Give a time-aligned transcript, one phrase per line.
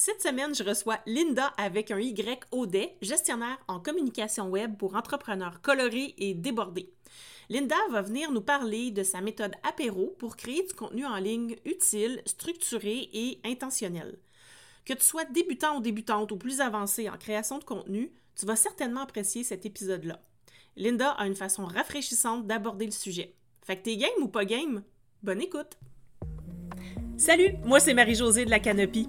[0.00, 5.60] Cette semaine, je reçois Linda avec un Y Audet, gestionnaire en communication web pour entrepreneurs
[5.60, 6.92] colorés et débordés.
[7.48, 11.56] Linda va venir nous parler de sa méthode apéro pour créer du contenu en ligne
[11.64, 14.20] utile, structuré et intentionnel.
[14.84, 18.54] Que tu sois débutant ou débutante ou plus avancé en création de contenu, tu vas
[18.54, 20.22] certainement apprécier cet épisode-là.
[20.76, 23.34] Linda a une façon rafraîchissante d'aborder le sujet.
[23.62, 24.84] Fait que t'es game ou pas game?
[25.24, 25.76] Bonne écoute!
[27.16, 29.08] Salut, moi c'est Marie-Josée de la Canopie.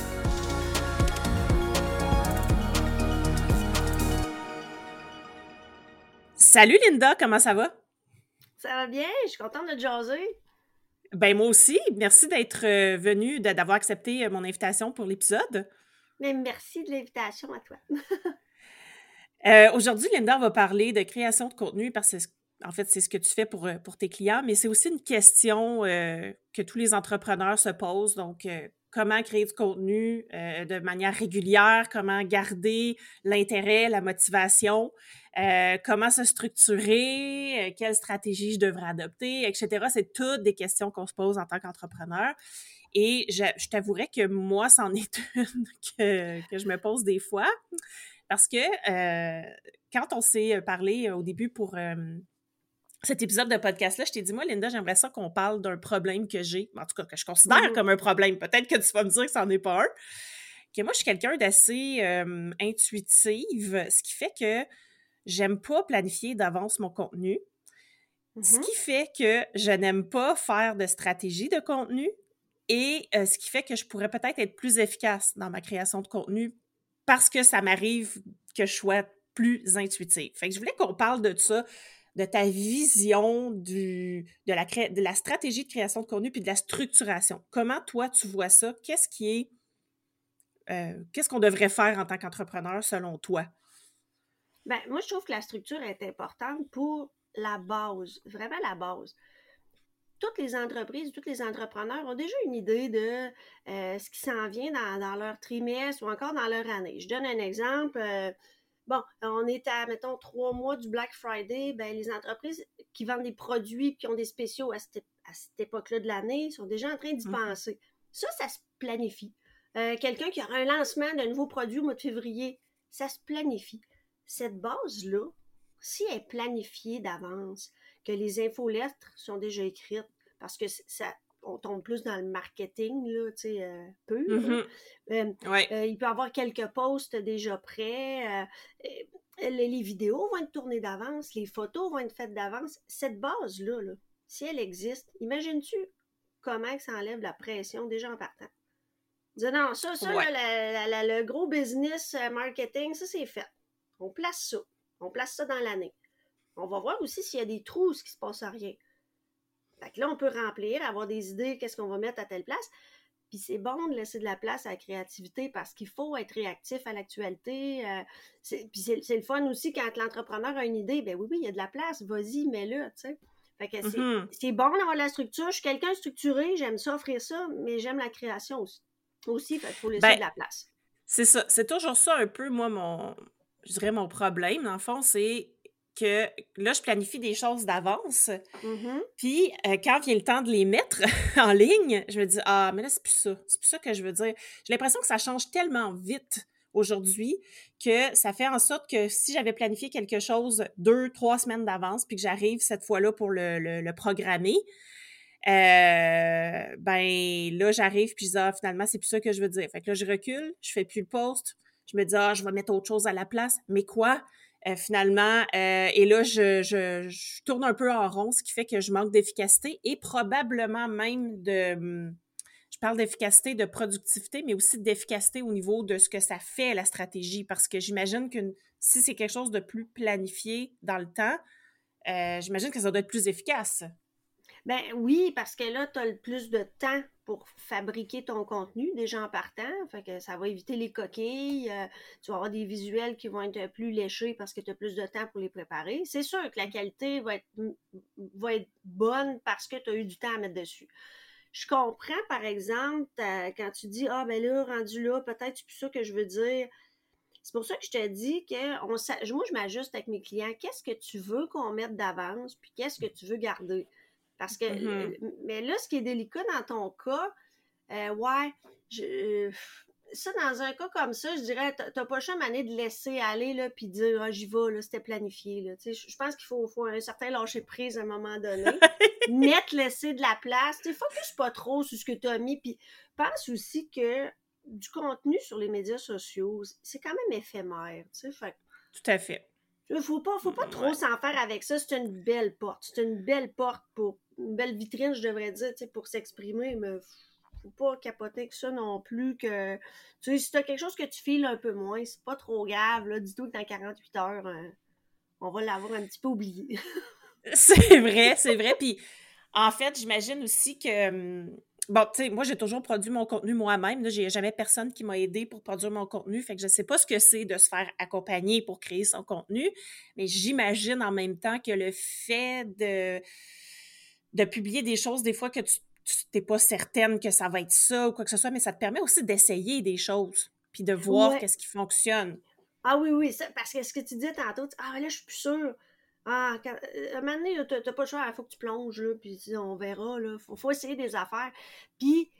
[6.53, 7.73] Salut Linda, comment ça va?
[8.57, 10.37] Ça va bien, je suis contente de te jaser.
[11.13, 15.69] Ben moi aussi, merci d'être euh, venue, d'avoir accepté euh, mon invitation pour l'épisode.
[16.19, 17.77] Mais merci de l'invitation à toi.
[19.47, 22.17] Euh, aujourd'hui, Linda va parler de création de contenu parce que
[22.63, 25.01] en fait, c'est ce que tu fais pour, pour tes clients, mais c'est aussi une
[25.01, 28.13] question que tous les entrepreneurs se posent.
[28.13, 28.47] Donc,
[28.91, 34.91] comment créer du contenu de manière régulière, comment garder l'intérêt, la motivation?
[35.37, 39.85] Euh, comment se structurer, euh, quelle stratégie je devrais adopter, etc.
[39.89, 42.33] C'est toutes des questions qu'on se pose en tant qu'entrepreneur.
[42.93, 45.65] Et je, je t'avouerais que moi, c'en est une
[45.97, 47.49] que, que, je me pose des fois.
[48.27, 49.49] Parce que euh,
[49.93, 51.75] quand on s'est parlé au début pour
[53.03, 56.27] cet épisode de podcast-là, je t'ai dit, moi, Linda, j'aimerais ça qu'on parle d'un problème
[56.27, 57.73] que j'ai, en tout cas, que je considère mm-hmm.
[57.73, 58.37] comme un problème.
[58.37, 59.87] Peut-être que tu vas me dire que c'en est pas un.
[60.75, 62.01] Que moi, je suis quelqu'un d'assez
[62.59, 64.65] intuitive, ce qui fait que
[65.25, 67.39] j'aime pas planifier d'avance mon contenu.
[68.41, 72.09] Ce Mmh qui fait que je n'aime pas faire de stratégie de contenu
[72.69, 76.01] et euh, ce qui fait que je pourrais peut-être être plus efficace dans ma création
[76.01, 76.55] de contenu
[77.05, 78.21] parce que ça m'arrive
[78.55, 79.03] que je sois
[79.33, 80.31] plus intuitive.
[80.35, 81.65] Fait que je voulais qu'on parle de ça,
[82.15, 86.47] de ta vision du, de, la de la stratégie de création de contenu puis de
[86.47, 87.43] la structuration.
[87.49, 88.73] Comment toi tu vois ça?
[88.83, 89.51] Qu'est-ce qui est.
[90.69, 93.45] Euh, qu'est-ce qu'on devrait faire en tant qu'entrepreneur selon toi?
[94.65, 99.15] Ben, moi, je trouve que la structure est importante pour la base, vraiment la base.
[100.19, 103.31] Toutes les entreprises, tous les entrepreneurs ont déjà une idée de
[103.69, 106.99] euh, ce qui s'en vient dans, leur trimestre ou encore dans leur année.
[106.99, 107.99] Je donne un exemple.
[107.99, 108.31] Euh,
[108.85, 111.73] bon, on est à, mettons, trois mois du Black Friday.
[111.73, 112.63] Ben, les entreprises
[112.93, 115.03] qui vendent des produits qui ont des spéciaux à cette,
[115.57, 117.79] époque-là de l'année sont déjà en train d'y mmh penser.
[118.11, 119.33] Ça, ça se planifie.
[119.77, 122.59] Euh, quelqu'un qui aura un lancement d'un nouveau produit au mois de février,
[122.91, 123.81] ça se planifie
[124.31, 125.27] cette base-là,
[125.79, 127.73] si elle est planifiée d'avance,
[128.05, 130.07] que les infolettres sont déjà écrites,
[130.39, 134.19] parce que ça, on tombe plus dans le marketing, là, tu sais, euh, peu.
[134.19, 134.65] Mm-hmm.
[135.11, 138.47] Euh, euh, il peut y avoir quelques posts déjà prêts.
[139.41, 142.79] Les, vidéos vont être tournées d'avance, les photos vont être faites d'avance.
[142.87, 143.93] Cette base-là, là,
[144.27, 145.75] si elle existe, imagines-tu
[146.41, 148.47] comment ça enlève la pression déjà en partant?
[149.37, 153.47] non, ça, ça le gros business marketing, ça, c'est fait.
[154.01, 154.57] On place ça.
[154.99, 155.93] On place ça dans l'année.
[156.55, 158.73] On va voir aussi s'il y a des trous, ce qui se passe à rien.
[159.79, 162.43] Fait que là, on peut remplir, avoir des idées, qu'est-ce qu'on va mettre à telle
[162.43, 162.69] place.
[163.29, 166.33] Puis c'est bon de laisser de la place à la créativité parce qu'il faut être
[166.33, 167.87] réactif à l'actualité.
[167.87, 168.03] Euh,
[168.43, 171.47] puis c'est le fun aussi quand l'entrepreneur a une idée, ben oui, oui, il y
[171.47, 173.19] a de la place, vas-y, mets-le, tu sais.
[173.57, 174.27] Fait que mm-hmm.
[174.31, 175.45] c'est bon d'avoir la structure.
[175.47, 178.81] Je suis quelqu'un structuré, j'aime ça, offrir ça, mais j'aime la création aussi.
[179.27, 180.69] Aussi, fait qu'il faut laisser ben, de la place.
[181.05, 181.45] C'est ça.
[181.47, 183.15] C'est toujours ça un peu, moi, mon,
[183.63, 185.49] je dirais, mon problème, dans le fond, c'est
[185.95, 186.27] que
[186.57, 188.29] là, je planifie des choses d'avance.
[188.63, 189.01] Mm-hmm.
[189.17, 191.01] Puis, euh, quand vient le temps de les mettre
[191.37, 193.37] en ligne, je me dis, ah, mais là, c'est plus ça.
[193.47, 194.33] C'est plus ça que je veux dire.
[194.65, 197.35] J'ai l'impression que ça change tellement vite aujourd'hui
[197.83, 202.05] que ça fait en sorte que si j'avais planifié quelque chose deux, trois semaines d'avance,
[202.05, 204.55] puis que j'arrive cette fois-là pour le, le, programmer,
[205.47, 209.49] euh, ben là, j'arrive, puis je dis, ah, finalement, c'est plus ça que je veux
[209.49, 209.67] dire.
[209.71, 211.57] Fait que là, je recule, je fais plus le post,
[211.91, 213.57] je me dis, ah, je vais mettre autre chose à la place.
[213.67, 214.21] Mais quoi?
[214.67, 218.65] Euh, finalement, euh, et là, je, je, tourne un peu en rond, ce qui fait
[218.65, 222.11] que je manque d'efficacité et probablement même de...
[222.71, 226.73] Je parle d'efficacité, de productivité, mais aussi d'efficacité au niveau de ce que ça fait
[226.73, 231.11] la stratégie, parce que j'imagine que si c'est quelque chose de plus planifié dans le
[231.11, 231.37] temps,
[232.07, 233.83] euh, j'imagine que ça doit être plus efficace.
[234.65, 238.91] Ben oui, parce que là, tu as le plus de temps pour fabriquer ton contenu
[238.95, 239.63] déjà en partant.
[239.89, 241.69] Fait que ça va éviter les coquilles.
[241.71, 241.87] Euh,
[242.21, 244.93] tu vas avoir des visuels qui vont être plus léchés parce que tu as plus
[244.93, 246.03] de temps pour les préparer.
[246.05, 247.47] C'est sûr que la qualité va être,
[248.35, 250.87] va être bonne parce que tu as eu du temps à mettre dessus.
[251.51, 255.77] Je comprends, par exemple, quand tu dis Ah, ben là, rendu là, peut-être c'est plus
[255.77, 256.67] ça que je veux dire.
[257.41, 260.53] C'est pour ça que je te dis que on, moi, je m'ajuste avec mes clients.
[260.59, 263.87] Qu'est-ce que tu veux qu'on mette d'avance, puis qu'est-ce que tu veux garder?
[264.41, 265.33] Parce que, mm-hmm.
[265.45, 267.31] mais là, ce qui est délicat dans ton cas,
[267.91, 268.51] euh, ouais,
[268.89, 269.51] je,
[270.13, 273.53] ça, dans un cas comme ça, je dirais, t'as pas le année de laisser aller,
[273.53, 275.77] là, puis dire, ah, j'y vais, là, c'était planifié, là.
[275.77, 278.65] Tu sais, je pense qu'il faut, faut, un certain lâcher prise à un moment donné.
[279.29, 280.79] Net, laisser de la place.
[280.81, 282.79] Tu sais, focus pas trop sur ce que tu as mis, puis
[283.15, 284.27] pense aussi que
[284.65, 288.55] du contenu sur les médias sociaux, c'est quand même éphémère, tu sais, fait
[288.91, 289.51] Tout à fait.
[289.99, 291.77] Faut pas, faut pas trop s'en faire avec ça.
[291.77, 292.79] C'est une belle porte.
[292.81, 296.97] C'est une belle porte pour une belle vitrine, je devrais dire, pour s'exprimer, mais
[297.61, 299.37] faut pas capoter que ça non plus.
[299.37, 299.75] Que,
[300.21, 302.65] tu sais, si t'as quelque chose que tu files un peu moins, c'est pas trop
[302.65, 303.07] grave.
[303.07, 303.19] Là.
[303.19, 304.71] Dis-toi que dans 48 heures, hein,
[305.39, 306.79] on va l'avoir un petit peu oublié.
[307.53, 308.75] c'est vrai, c'est vrai.
[308.77, 308.99] Puis,
[309.53, 311.09] en fait, j'imagine aussi que.
[311.09, 311.57] Hum,
[311.89, 314.09] bon, tu sais, moi, j'ai toujours produit mon contenu moi-même.
[314.09, 316.41] J'ai jamais personne qui m'a aidé pour produire mon contenu.
[316.41, 319.23] Fait que je sais pas ce que c'est de se faire accompagner pour créer son
[319.23, 319.69] contenu.
[320.17, 323.21] Mais j'imagine en même temps que le fait de
[324.33, 325.79] de publier des choses des fois que tu
[326.33, 328.73] n'es pas certaine que ça va être ça ou quoi que ce soit, mais ça
[328.73, 332.39] te permet aussi d'essayer des choses, puis de voir qu'est-ce qui fonctionne.
[332.83, 335.35] Ah oui, oui, parce que ce que tu disais tantôt, ah là, je suis plus
[335.35, 335.75] sûre.
[336.25, 338.57] Ah, quand, euh, à un moment donné, t'as pas le choix, il faut que tu
[338.57, 340.37] plonges, là, puis on verra, là.
[340.39, 341.51] Faut, faut essayer des affaires.
[341.99, 342.31] Puis,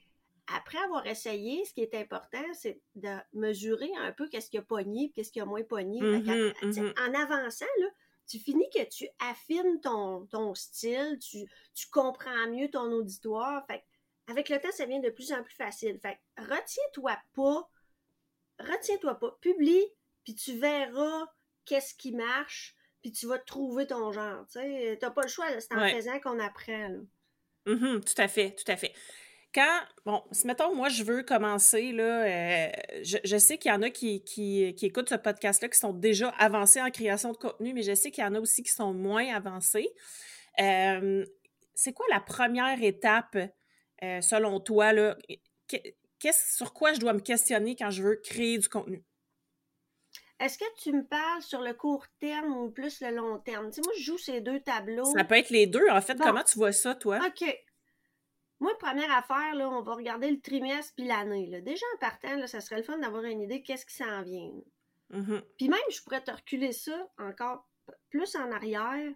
[0.56, 4.62] après avoir essayé, ce qui est important, c'est de mesurer un peu qu'est-ce qui a
[4.62, 6.00] pogné, qu'est-ce qui a moins pogné.
[6.00, 7.10] Mm-hmm, mm-hmm.
[7.10, 7.88] En avançant, là,
[8.31, 11.39] tu finis que tu affines ton, ton style, tu,
[11.74, 13.66] tu, comprends mieux ton auditoire.
[13.68, 13.83] Fait
[14.28, 16.00] avec le temps, ça devient de plus en plus facile.
[16.01, 17.69] Fait retiens-toi pas,
[18.60, 19.86] retiens-toi pas, publie,
[20.24, 21.28] puis tu verras
[21.66, 24.45] qu'est-ce qui marche, puis tu vas trouver ton genre.
[24.50, 27.01] Tu n'as pas le choix, c'est en faisant qu'on apprend.
[27.66, 28.94] Mm-hmm, tout à fait, tout à fait
[29.53, 32.71] quand, bon, si mettons, moi, je veux commencer, là, euh,
[33.03, 36.81] je, sais qu'il y en a qui, qui, écoutent ce podcast-là qui sont déjà avancés
[36.81, 39.33] en création de contenu, mais je sais qu'il y en a aussi qui sont moins
[39.33, 39.89] avancés.
[40.59, 41.25] Euh,
[41.74, 43.38] c'est quoi la première étape,
[44.03, 45.18] euh, selon toi, là?
[46.33, 49.03] sur quoi je dois me questionner quand je veux créer du contenu?
[50.39, 53.69] Est-ce que tu me parles sur le court terme ou plus le long terme?
[53.69, 55.06] Tu sais, moi, je joue ces deux tableaux.
[55.15, 55.88] Ça peut être les deux.
[55.89, 57.19] En fait, comment tu vois ça, toi?
[57.25, 57.56] OK.
[58.62, 61.62] Moi, première affaire, là, on va regarder le trimestre puis l'année.
[61.62, 64.22] Déjà en partant, là, ça serait le fun d'avoir une idée de qu'est-ce qui s'en
[64.22, 64.52] vient.
[65.10, 65.42] Mm-hmm.
[65.58, 67.68] Puis même, je pourrais te reculer ça encore
[68.12, 69.12] plus en arrière.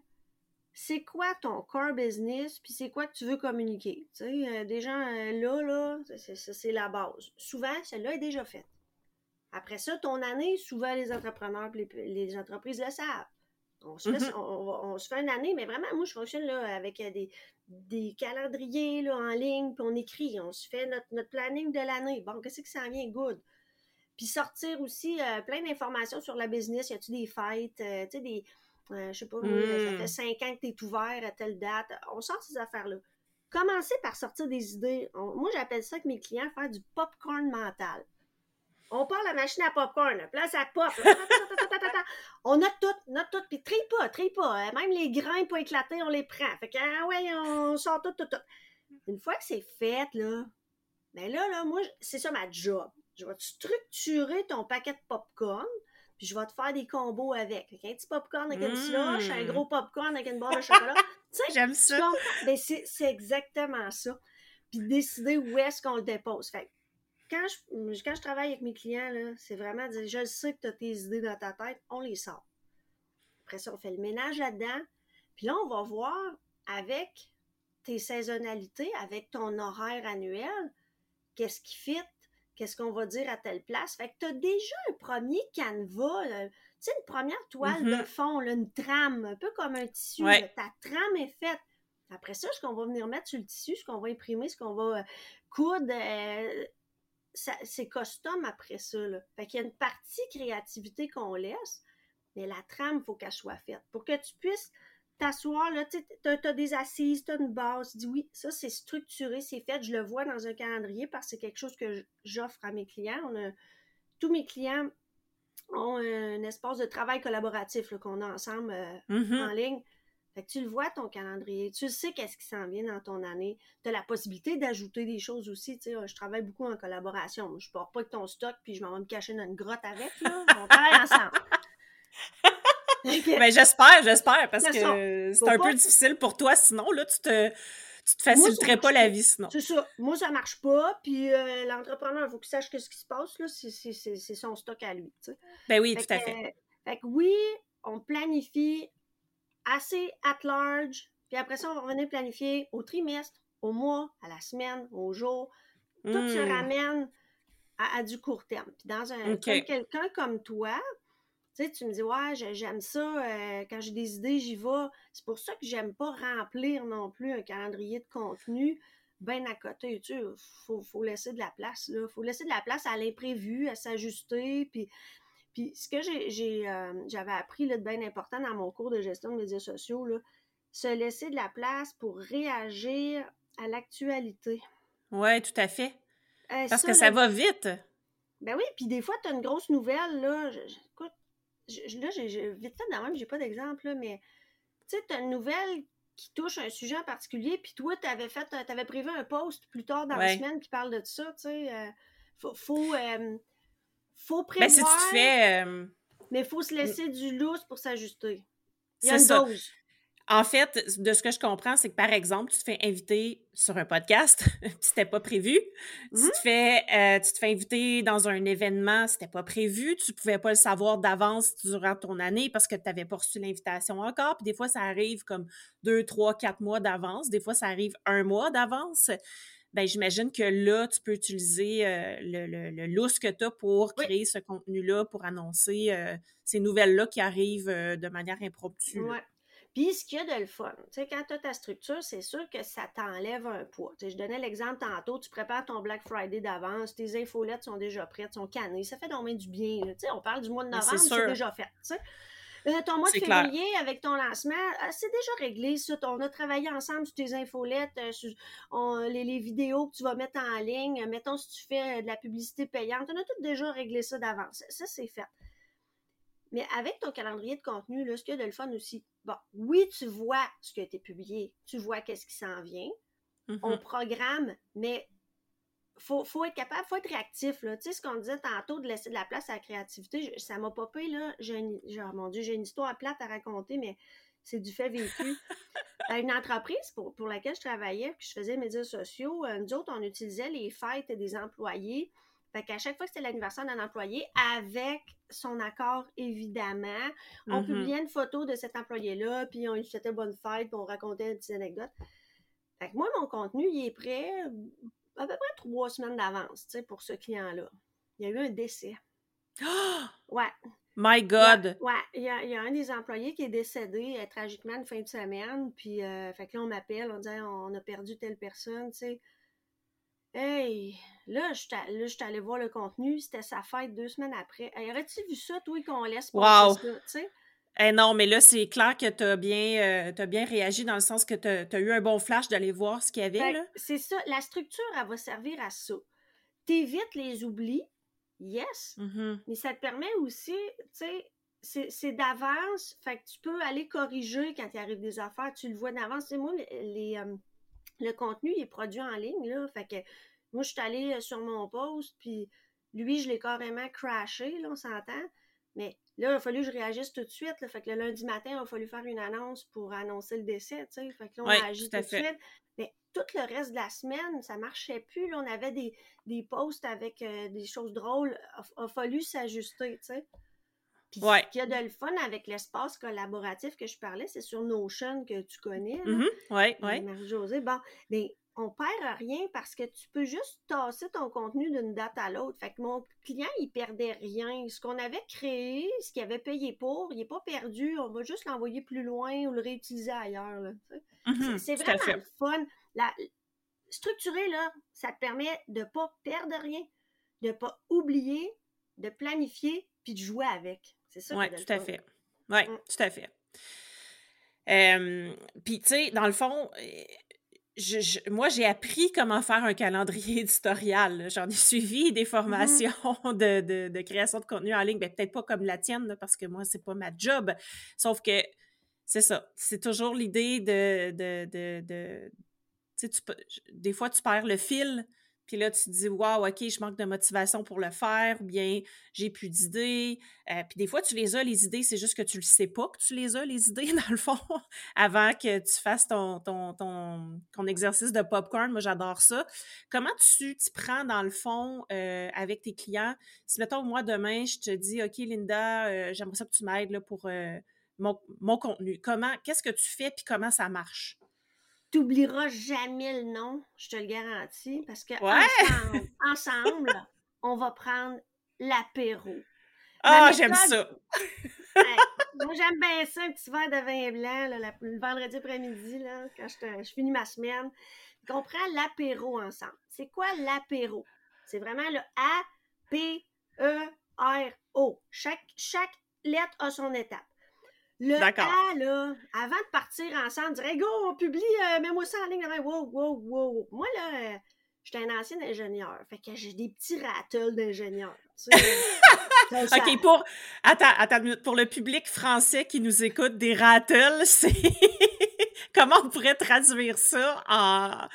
[0.73, 4.07] C'est quoi ton core business, puis c'est quoi que tu veux communiquer?
[4.17, 7.31] Tu sais, euh, des gens euh, là, là, c'est la base.
[7.37, 8.65] Souvent, celle-là est déjà faite.
[9.51, 13.25] Après ça, ton année, souvent les entrepreneurs les, les entreprises le savent.
[13.83, 14.35] On se, fait, mm-hmm.
[14.35, 17.29] on, se fait une année, mais vraiment, moi, je fonctionne là, avec euh, des,
[17.67, 22.21] des calendriers là, en ligne, puis on écrit, on se fait notre, planning de l'année.
[22.21, 23.07] Bon, qu'est-ce que ça vient?
[23.09, 23.39] Good.
[24.17, 26.89] Puis sortir aussi euh, plein d'informations sur la business.
[26.89, 27.79] Y a-tu des fêtes?
[27.81, 28.43] Euh, tu sais, des.
[28.89, 30.07] je sais pas, ça fait mm.
[30.07, 31.87] cinq ans que tu es ouvert à telle date.
[32.13, 32.97] On sort ces affaires-là.
[33.49, 35.09] Commencez par sortir des idées.
[35.13, 38.05] moi, j'appelle ça avec mes clients faire du popcorn mental.
[38.91, 40.17] On part la machine à popcorn.
[40.31, 40.91] Puis là, ça pop.
[42.43, 43.41] on a tout, on a tout.
[43.49, 44.47] Puis trie pas, trie pas.
[44.47, 44.71] Hein.
[44.73, 46.57] Même les grains pas éclater, on les prend.
[46.59, 48.41] Fait que, ah ouais, on sort tout, tout, tout.
[49.07, 50.45] Une fois que c'est fait, là,
[51.13, 52.89] ben là, là, moi, c'est ça ma job.
[53.17, 55.65] Je vais te structurer ton paquet de popcorn,
[56.17, 57.67] puis je vais te faire des combos avec.
[57.71, 59.47] un petit popcorn avec une slush, un mmh.
[59.47, 60.93] gros popcorn avec une barre de chocolat.
[61.33, 62.11] tu sais, J'aime ça.
[62.45, 64.19] Ben, c'est exactement ça.
[64.71, 66.49] Puis décider où est-ce qu'on le dépose.
[66.49, 66.69] Fait
[67.29, 70.67] quand je, quand je travaille avec mes clients, c'est vraiment dire je sais que tu
[70.67, 72.45] as tes idées dans ta tête, on les sort.
[73.45, 74.81] Après ça, on fait le ménage là-dedans.
[75.35, 76.35] Puis là, on va voir
[76.67, 77.31] avec
[77.83, 80.73] tes saisonnalités, avec ton horaire annuel,
[81.35, 82.01] qu'est-ce qui fit,
[82.55, 83.95] qu'est-ce qu'on va dire à telle place.
[83.95, 88.05] Fait que tu as déjà un premier canevas, tu sais, une première toile de mm-hmm.
[88.05, 90.23] fond, une trame, un peu comme un tissu.
[90.23, 91.59] ta trame est faite.
[92.09, 94.57] Après ça, ce qu'on va venir mettre sur le tissu, ce qu'on va imprimer, ce
[94.57, 95.03] qu'on va euh,
[95.49, 96.65] coudre, euh,
[97.35, 98.97] c'est custom après ça.
[98.99, 99.19] Là.
[99.35, 101.83] Fait qu'il y a une partie créativité qu'on laisse,
[102.35, 103.81] mais la trame, il faut qu'elle soit faite.
[103.91, 104.71] Pour que tu puisses
[105.17, 108.69] t'asseoir, là, tu as, des assises, tu as une base, tu dis oui, ça c'est
[108.69, 112.05] structuré, c'est fait, je le vois dans un calendrier parce que c'est quelque chose que
[112.23, 113.31] j'offre à mes clients.
[114.19, 114.89] tous mes clients
[115.69, 119.49] ont un espace de travail collaboratif qu'on a ensemble euh, mm-hmm.
[119.49, 119.83] en ligne.
[120.35, 121.71] Fait que tu le vois, ton calendrier.
[121.71, 123.57] Tu sais qu'est-ce qui s'en vient dans ton année.
[123.83, 125.79] Tu as la possibilité d'ajouter des choses aussi.
[125.79, 127.57] Tu sais, je travaille beaucoup en collaboration.
[127.57, 129.79] Je pars pas avec ton stock puis je m'en vais me cacher dans une grotte
[129.83, 130.11] avec.
[130.19, 130.45] Là.
[130.61, 131.31] On travaille ensemble.
[133.39, 134.73] ben, j'espère, j'espère, parce que
[135.33, 136.53] c'est un peu difficile pour toi.
[136.57, 137.49] Sinon, là, tu te,
[138.05, 139.47] tu te faciliterais pas la vie sinon.
[139.49, 139.87] C'est ça.
[139.99, 140.99] Moi, ça marche pas.
[141.01, 143.39] Puis euh, l'entrepreneur, il faut qu'il sache ce qui se passe.
[143.39, 143.47] là.
[143.47, 145.13] C'est son stock à lui.
[145.23, 145.37] Tu sais.
[145.69, 146.55] Ben oui, tout à fait.
[146.83, 147.33] fait que oui,
[147.85, 148.89] on planifie
[149.65, 151.09] assez at large.
[151.27, 155.13] Puis après ça, on va revenir planifier au trimestre, au mois, à la semaine, au
[155.13, 155.49] jour.
[156.03, 156.51] Tout se hmm.
[156.51, 157.11] ramène
[157.77, 158.71] à, du court terme.
[158.77, 160.79] Puis dans un quelqu'un comme toi,
[161.55, 164.87] tu sais, tu me dis, ouais, j'aime ça, euh, quand j'ai des idées, j'y vais.
[165.13, 168.79] C'est pour ça que j'aime pas remplir non plus un calendrier de contenu
[169.21, 170.01] bien à côté.
[170.01, 170.21] Tu sais,
[170.65, 172.07] faut, faut laisser de la place, là.
[172.09, 174.65] Faut laisser de la place à l'imprévu, à s'ajuster.
[174.71, 174.89] Puis,
[175.55, 178.99] puis ce que j'ai, euh, j'avais appris là, de bien important dans mon cours de
[179.01, 180.19] gestion de médias sociaux, là,
[180.71, 183.25] se laisser de la place pour réagir
[183.57, 184.61] à l'actualité.
[185.11, 185.95] Oui, tout à fait.
[186.51, 187.69] Euh, Parce que ça va vite.
[188.41, 190.51] Ben oui, puis des fois, tu as une grosse nouvelle, là.
[190.91, 191.13] écoute,
[191.69, 194.19] là, j'ai vite fait dans même, j'ai pas d'exemple, mais
[194.89, 195.85] tu sais, tu as une nouvelle
[196.17, 199.65] qui touche un sujet en particulier, puis toi, tu avais fait, avais prévu un post
[199.69, 201.73] plus tard dans la semaine qui parle de ça, tu sais.
[201.73, 201.89] Euh,
[202.39, 203.37] faut, faut, euh,
[204.15, 204.69] faut prévoir.
[204.69, 205.65] Ben, si tu fais.
[205.65, 205.85] Euh,
[206.31, 208.43] mais il faut se laisser du lousse pour s'ajuster.
[209.03, 209.69] Il y a une dose.
[210.27, 213.45] En fait, de ce que je comprends, c'est que par exemple, tu te fais inviter
[213.53, 215.59] sur un podcast, puis c'était pas prévu.
[216.15, 216.31] Tu, te mmh.
[216.41, 219.95] fais, euh, tu te fais inviter dans un événement, c'était pas prévu.
[219.97, 223.37] Tu pouvais pas le savoir d'avance durant ton année parce que tu n'avais pas reçu
[223.37, 224.37] l'invitation encore.
[224.37, 225.45] Puis des fois, ça arrive comme
[225.83, 227.29] deux, trois, quatre mois d'avance.
[227.29, 229.11] Des fois, ça arrive un mois d'avance.
[229.75, 233.93] Ben, j'imagine que là, tu peux utiliser euh, le, le, le que tu as pour
[233.93, 236.15] créer ce contenu-là, pour annoncer euh,
[236.45, 239.01] ces nouvelles-là qui arrivent de manière impromptue.
[239.73, 242.01] Puis, ce qu'il y a de le fun, tu sais, quand tu as ta structure,
[242.01, 243.93] c'est sûr que ça t'enlève un poids.
[243.99, 247.75] Tu sais, je donnais l'exemple tantôt, tu prépares ton Black Friday d'avance, tes infolettes sont
[247.75, 249.81] déjà prêtes, sont cannées, ça fait donc du bien.
[250.13, 251.67] On parle du mois de novembre, c'est déjà fait.
[252.67, 255.77] Euh, ton mois de février avec ton lancement, euh, c'est déjà réglé.
[255.77, 255.97] Ça.
[256.03, 258.31] On a travaillé ensemble sur tes infolettes, euh, sur
[259.09, 261.05] les, les, vidéos que tu vas mettre en ligne.
[261.07, 264.63] Mettons si tu fais de la publicité payante, on a tout déjà réglé ça d'avance.
[264.69, 265.27] Ça, c'est fait.
[266.51, 269.03] Mais avec ton calendrier de contenu, là, ce qu'il y a de le fun aussi,
[269.25, 272.89] bon, oui, tu vois ce qui a été publié, tu vois qu'est-ce qui s'en vient,
[273.47, 273.79] on mm-hmm.
[273.79, 275.07] programme, mais
[275.97, 277.61] faut, faut être capable, faut être réactif.
[277.63, 277.77] Là.
[277.77, 280.57] Tu sais, ce qu'on disait tantôt, de laisser de la place à la créativité, ça
[280.57, 281.33] m'a popé, là.
[281.39, 283.97] J'ai une, genre, mon Dieu, j'ai une histoire plate à raconter, mais
[284.43, 285.23] c'est du fait vécu.
[286.11, 289.91] une entreprise pour, pour laquelle je travaillais, puis je faisais médias sociaux, euh, nous autres,
[289.95, 292.11] on utilisait les fêtes des employés
[292.55, 294.25] fait qu'à chaque fois que c'était l'anniversaire d'un employé,
[294.55, 296.87] avec son accord, évidemment,
[297.47, 297.65] on mm-hmm.
[297.65, 301.33] publiait une photo de cet employé-là, puis on lui souhaitait bonne fête, puis on racontait
[301.33, 301.89] une petite anecdote.
[302.79, 304.31] Fait que moi, mon contenu, il est prêt
[305.17, 307.69] à peu près trois semaines d'avance, tu sais, pour ce client-là.
[308.19, 308.95] Il y a eu un décès.
[310.27, 310.51] Ouais.
[310.97, 311.77] My God!
[311.81, 315.07] ouais, il y, a, un des employés qui est décédé euh, tragiquement une fin de
[315.07, 318.91] semaine, puis euh, fait que là, on m'appelle, on dit on a perdu telle personne,
[318.91, 319.21] tu sais.
[320.33, 324.71] Hey, là, je suis allée voir le contenu, c'était sa fête deux semaines après.
[324.75, 327.29] Hey, Aurais-tu vu ça, toi, qu'on laisse passer ça, tu sais?
[327.77, 331.01] Eh non, mais là, c'est clair que tu as, bien, euh, bien réagi dans le
[331.01, 333.61] sens que tu as, eu un bon flash d'aller voir ce qu'il y avait.
[333.75, 334.15] C'est ça.
[334.27, 335.95] La structure, elle va servir à ça.
[336.65, 337.83] T'évites les oublis,
[338.39, 339.39] yes, mm-hmm.
[339.47, 341.25] mais ça te permet aussi, tu sais,
[341.89, 342.97] c'est d'avance.
[343.03, 345.53] Fait que tu peux aller corriger quand il arrive des affaires.
[345.53, 346.25] Tu le vois d'avance.
[346.29, 347.35] C'est moi, les, euh,
[347.99, 349.67] le contenu il est produit en ligne, là.
[349.73, 349.95] Fait que
[350.53, 352.49] moi, je suis allée euh, sur mon post, puis
[352.93, 355.23] lui, je l'ai carrément crashé, là, on s'entend.
[355.75, 357.59] Mais là, il a fallu que je réagisse tout de suite.
[357.61, 357.67] Là.
[357.67, 360.87] Fait que le lundi matin, il a fallu faire une annonce pour annoncer le décès,
[360.87, 361.11] tu sais.
[361.11, 362.39] Fait que là, on a agi tout, de suite.
[362.77, 365.29] Mais tout le reste de la semaine, ça marchait plus.
[365.29, 365.95] Là, on avait des,
[366.25, 368.37] des posts avec euh, des choses drôles.
[368.77, 370.25] Il a, fallu s'ajuster, tu sais.
[371.11, 374.41] Puis ce qu'il y a de le fun avec l'espace collaboratif que je parlais, c'est
[374.41, 376.01] sur Notion que tu connais.
[376.05, 377.01] Oui, oui.
[377.01, 377.61] Marie-Josée.
[377.61, 377.79] Bon,
[378.09, 382.29] mais on perd rien parce que tu peux juste tasser ton contenu d'une date à
[382.29, 382.57] l'autre.
[382.59, 384.67] Fait que mon client, il perdait rien.
[384.69, 387.97] Ce qu'on avait créé, ce qu'il avait payé pour, il n'est pas perdu.
[387.99, 390.73] On va juste l'envoyer plus loin ou le réutiliser ailleurs.
[391.25, 392.65] Mm-hmm, c'est vraiment le fun.
[392.95, 393.13] La,
[393.89, 396.81] structurer, là, ça te permet de ne pas perdre rien,
[397.41, 398.53] de ne pas oublier,
[398.97, 400.95] de planifier, puis de jouer avec.
[401.09, 401.35] C'est ça.
[401.35, 401.99] Oui, tout à fait.
[402.49, 402.79] Oui, mm.
[402.87, 403.29] tout à fait.
[405.65, 406.71] puis, tu sais, dans le fond,
[408.29, 411.29] moi, j'ai appris comment faire un calendrier éditorial.
[411.29, 412.89] J'en ai suivi des mmh formations
[413.33, 414.99] de, création de contenu en ligne.
[414.99, 417.53] Ben, peut-être pas comme la tienne, parce que moi, c'est pas ma job.
[417.97, 418.41] Sauf que
[419.05, 419.49] c'est ça.
[419.55, 421.11] C'est toujours l'idée de.
[421.11, 422.31] de, de, de
[422.97, 423.21] tu sais,
[423.73, 425.05] des fois, tu perds le fil
[425.45, 428.45] puis là, tu te dis, waouh, OK, je manque de motivation pour le faire, ou
[428.45, 428.81] bien
[429.13, 430.19] j'ai plus d'idées.
[430.51, 432.67] Euh, puis des fois, tu les as, les idées, c'est juste que tu le sais
[432.67, 434.37] pas que tu les as, les idées, dans le fond,
[434.95, 438.71] avant que tu fasses ton, ton, ton, exercice de popcorn.
[438.71, 439.45] Moi, j'adore ça.
[439.89, 443.15] Comment tu t'y prends, dans le fond, euh, avec tes clients?
[443.45, 446.99] Si, mettons, moi, demain, je te dis, OK, Linda, euh, j'aimerais ça que tu m'aides
[447.01, 447.29] pour
[447.99, 448.99] mon, mon contenu.
[448.99, 451.17] Comment, qu'est-ce que tu fais, puis comment ça marche?
[451.95, 455.13] T'oublieras jamais le nom, je te le garantis, parce que
[456.29, 456.91] ensemble,
[457.41, 458.19] on va prendre
[458.59, 459.33] l'apéro.
[460.03, 460.89] Ah, j'aime ça!
[461.75, 464.49] moi, j'aime bien ça, un petit verre de vin blanc,
[464.81, 466.03] le vendredi après-midi,
[466.35, 467.71] quand je, je, finis ma semaine.
[468.29, 469.77] On prend l'apéro ensemble.
[469.87, 471.05] C'est quoi l'apéro?
[471.45, 471.99] C'est vraiment le
[472.91, 475.01] A-P-E-R-O.
[475.11, 475.93] Chaque, chaque
[476.25, 477.23] lettre a son étape.
[477.99, 478.31] Le A,
[478.75, 482.45] là, avant de partir ensemble, dirait Go, on publie, euh, mets-moi ça en ligne.
[482.61, 483.67] Wow, wow, wow.
[483.71, 484.39] Moi, là,
[484.83, 485.97] j'étais un ancien ingénieur.
[486.09, 488.15] Fait que j'ai des petits rattles d'ingénieur.
[489.51, 490.23] OK, pour.
[490.63, 494.53] Attends, attends Pour le public français qui nous écoute, des rattles, c'est.
[495.73, 498.07] Comment on pourrait traduire ça en,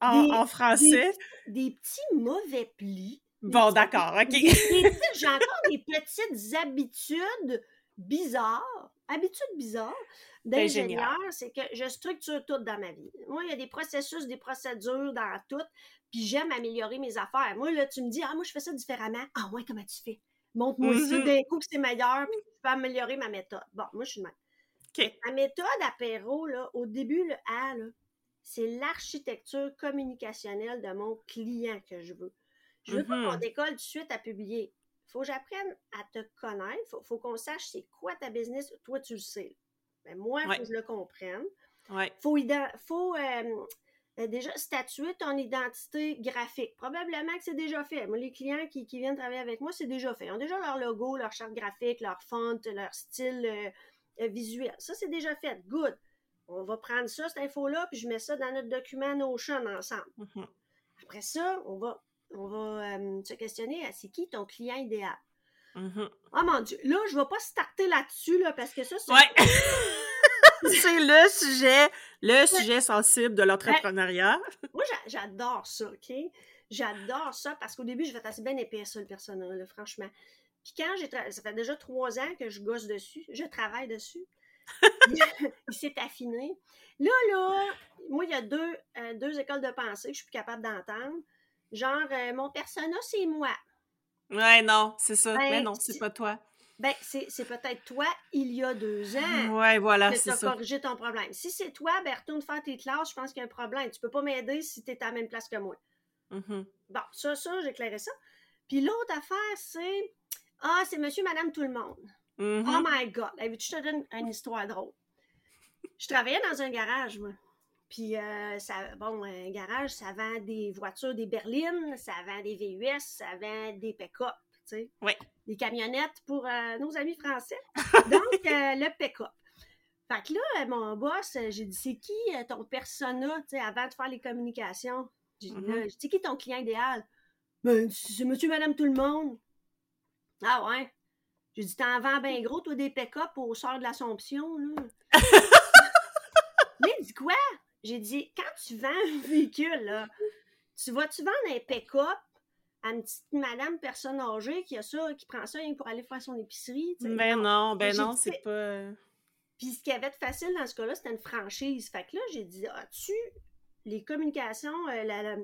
[0.00, 1.12] en, français?
[1.46, 3.22] Des, petits mauvais plis.
[3.42, 4.32] Bon, d'accord, OK.
[4.32, 7.62] J'ai encore des petites habitudes
[7.96, 9.94] bizarres habitude bizarre
[10.44, 13.10] d'ingénieur, c'est que je structure tout dans ma vie.
[13.28, 15.62] Moi, il y a des processus, des procédures dans tout,
[16.10, 17.54] puis j'aime améliorer mes affaires.
[17.56, 19.24] Moi, là, tu me dis, ah, moi, je fais ça différemment.
[19.34, 20.20] Ah, ouais, comment tu fais?
[20.54, 21.24] Montre-moi aussi mm-hmm.
[21.24, 23.62] d'un coup que c'est meilleur, puis je peux améliorer ma méthode.
[23.74, 25.10] Bon, moi, je suis de même.
[25.26, 27.74] Ma méthode apéro, là, au début, le A,
[28.42, 32.32] c'est l'architecture communicationnelle de mon client que je veux.
[32.84, 33.40] Je veux pas qu'on mm-hmm.
[33.40, 34.72] décolle tout de suite à publier
[35.08, 36.88] faut que j'apprenne à te connaître.
[36.90, 38.72] Faut, faut qu'on sache c'est quoi ta business.
[38.84, 39.56] Toi, tu le sais.
[40.04, 41.44] Mais moi, il faut que je le comprenne.
[41.90, 42.36] Il faut,
[42.86, 43.66] faut euh,
[44.18, 46.76] euh, déjà statuer ton identité graphique.
[46.76, 48.06] Probablement que c'est déjà fait.
[48.06, 50.26] Moi, les clients qui, viennent travailler avec moi, c'est déjà fait.
[50.26, 53.72] Ils ont déjà leur logo, leur charte graphique, leur font, leur style
[54.20, 54.74] euh, visuel.
[54.78, 55.62] Ça, c'est déjà fait.
[55.66, 55.96] Good.
[56.48, 60.10] On va prendre ça, cette info-là, puis je mets ça dans notre document Notion ensemble.
[60.18, 60.46] Mm-hmm.
[61.02, 62.02] Après ça, on va
[62.34, 65.16] on va euh, se questionner à c'est qui ton client idéal?
[65.74, 66.08] Mm-hmm.
[66.32, 69.12] Oh mon Dieu, là, je ne vais pas starter là-dessus, là, parce que ça, c'est.
[69.12, 69.18] Ouais.
[70.62, 71.88] c'est le sujet,
[72.22, 74.40] le sujet sensible de l'entrepreneuriat.
[74.74, 76.12] Moi, j'adore ça, OK?
[76.70, 80.08] J'adore ça parce qu'au début, je vais assez bien épais ça, le personnel, franchement.
[80.64, 81.08] Puis quand j'ai.
[81.30, 84.24] Ça fait déjà trois ans que je gosse dessus, je travaille dessus.
[85.08, 86.58] il s'est affiné.
[87.00, 87.64] Là, là,
[88.10, 90.62] moi, il y a deux, euh, deux écoles de pensée que je suis plus capable
[90.62, 91.16] d'entendre.
[91.72, 93.54] Genre, euh, mon persona, c'est moi.
[94.30, 95.36] Ouais, non, c'est ça.
[95.36, 96.38] Ben, Mais non, c'est pas toi.
[96.78, 99.58] Ben, c'est peut-être toi il y a deux ans.
[99.58, 100.52] Ouais, voilà, c'est ça.
[100.52, 101.32] corrigé ton problème.
[101.32, 103.90] Si c'est toi, ben, retourne faire tes classes, je pense qu'il y a un problème.
[103.90, 105.76] Tu peux pas m'aider si tu es à la même place que moi.
[106.30, 106.64] Mm-hmm.
[106.90, 108.12] Bon, ça, ça, j'ai éclairé ça.
[108.68, 110.14] Puis l'autre affaire, c'est
[110.60, 112.06] Ah, c'est monsieur, madame, tout le monde.
[112.38, 112.64] Mm-hmm.
[112.68, 113.30] Oh my God.
[113.38, 114.92] je te donne une histoire drôle?
[115.98, 117.32] Je travaillais dans un garage, moi.
[117.88, 122.56] Puis, euh, ça, bon, un garage, ça vend des voitures, des berlines, ça vend des
[122.56, 124.34] VUS, ça vend des pick-up,
[124.66, 124.90] tu sais.
[125.00, 125.12] Oui.
[125.46, 127.58] Des camionnettes pour euh, nos amis français.
[128.10, 129.28] Donc, euh, le pick-up.
[130.10, 132.12] Fait que là, mon boss, j'ai dit, c'est qui
[132.46, 135.08] ton persona, tu sais, avant de faire les communications?
[135.40, 135.96] J'ai dit, mm-hmm.
[135.98, 137.06] c'est qui ton client idéal?
[137.64, 139.38] Ben, c'est monsieur, madame, tout le monde.
[140.42, 140.92] Ah ouais?
[141.54, 144.82] J'ai dit, t'en vends bien gros, toi, des pick-up au sort de l'Assomption, là.
[146.80, 147.34] Mais dis quoi?
[147.88, 150.06] J'ai dit, quand tu vends un véhicule, là,
[150.76, 152.18] tu vas-tu vendre un pick-up
[152.82, 156.20] à une petite madame personne âgée qui a ça, qui prend ça pour aller faire
[156.20, 156.96] son épicerie?
[157.00, 158.90] Ben non, ben non, c'est pas.
[159.58, 161.90] Puis ce qui avait de facile dans ce cas-là, c'était une franchise.
[161.90, 163.12] Fait que là, j'ai dit, as-tu
[163.86, 165.36] les communications, euh,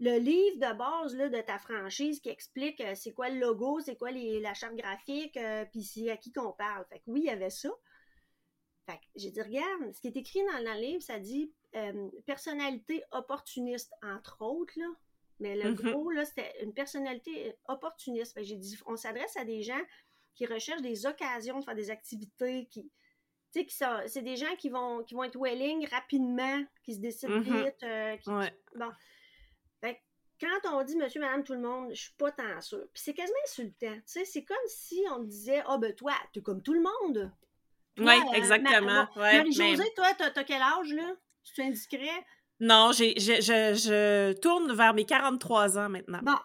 [0.00, 3.80] le livre de base là, de ta franchise qui explique euh, c'est quoi le logo,
[3.80, 6.84] c'est quoi les, la charte graphique, euh, puis c'est à qui qu'on parle?
[6.90, 7.70] Fait que oui, il y avait ça.
[8.86, 12.08] Fait que j'ai dit, regarde, ce qui est écrit dans le livre, ça dit euh,
[12.26, 14.86] personnalité opportuniste, entre autres, là.
[15.40, 15.90] Mais le mm-hmm.
[15.90, 18.38] gros, là, c'était une personnalité opportuniste.
[18.42, 19.80] J'ai dit, on s'adresse à des gens
[20.34, 22.90] qui recherchent des occasions de faire des activités qui,
[23.52, 27.40] tu sais, c'est des gens qui vont, qui vont être willing rapidement, qui se décident
[27.40, 27.64] mm-hmm.
[27.64, 27.82] vite.
[27.82, 28.16] Euh,
[28.76, 28.90] bon.
[30.40, 32.86] quand on dit monsieur, madame, tout le monde, je suis pas tant sûre.
[32.92, 33.94] Puis c'est quasiment insultant.
[33.94, 36.82] Tu sais, c'est comme si on disait, ah oh, ben toi, es comme tout le
[36.82, 37.32] monde.
[37.98, 39.08] Oui, euh, exactement.
[39.14, 41.14] Marie-Josée, toi, t'as as quel âge, là?
[41.44, 42.24] Tu es indiscret?
[42.60, 46.20] Non, j'ai, je, je, tourne vers mes 43 ans maintenant.
[46.22, 46.38] Bon.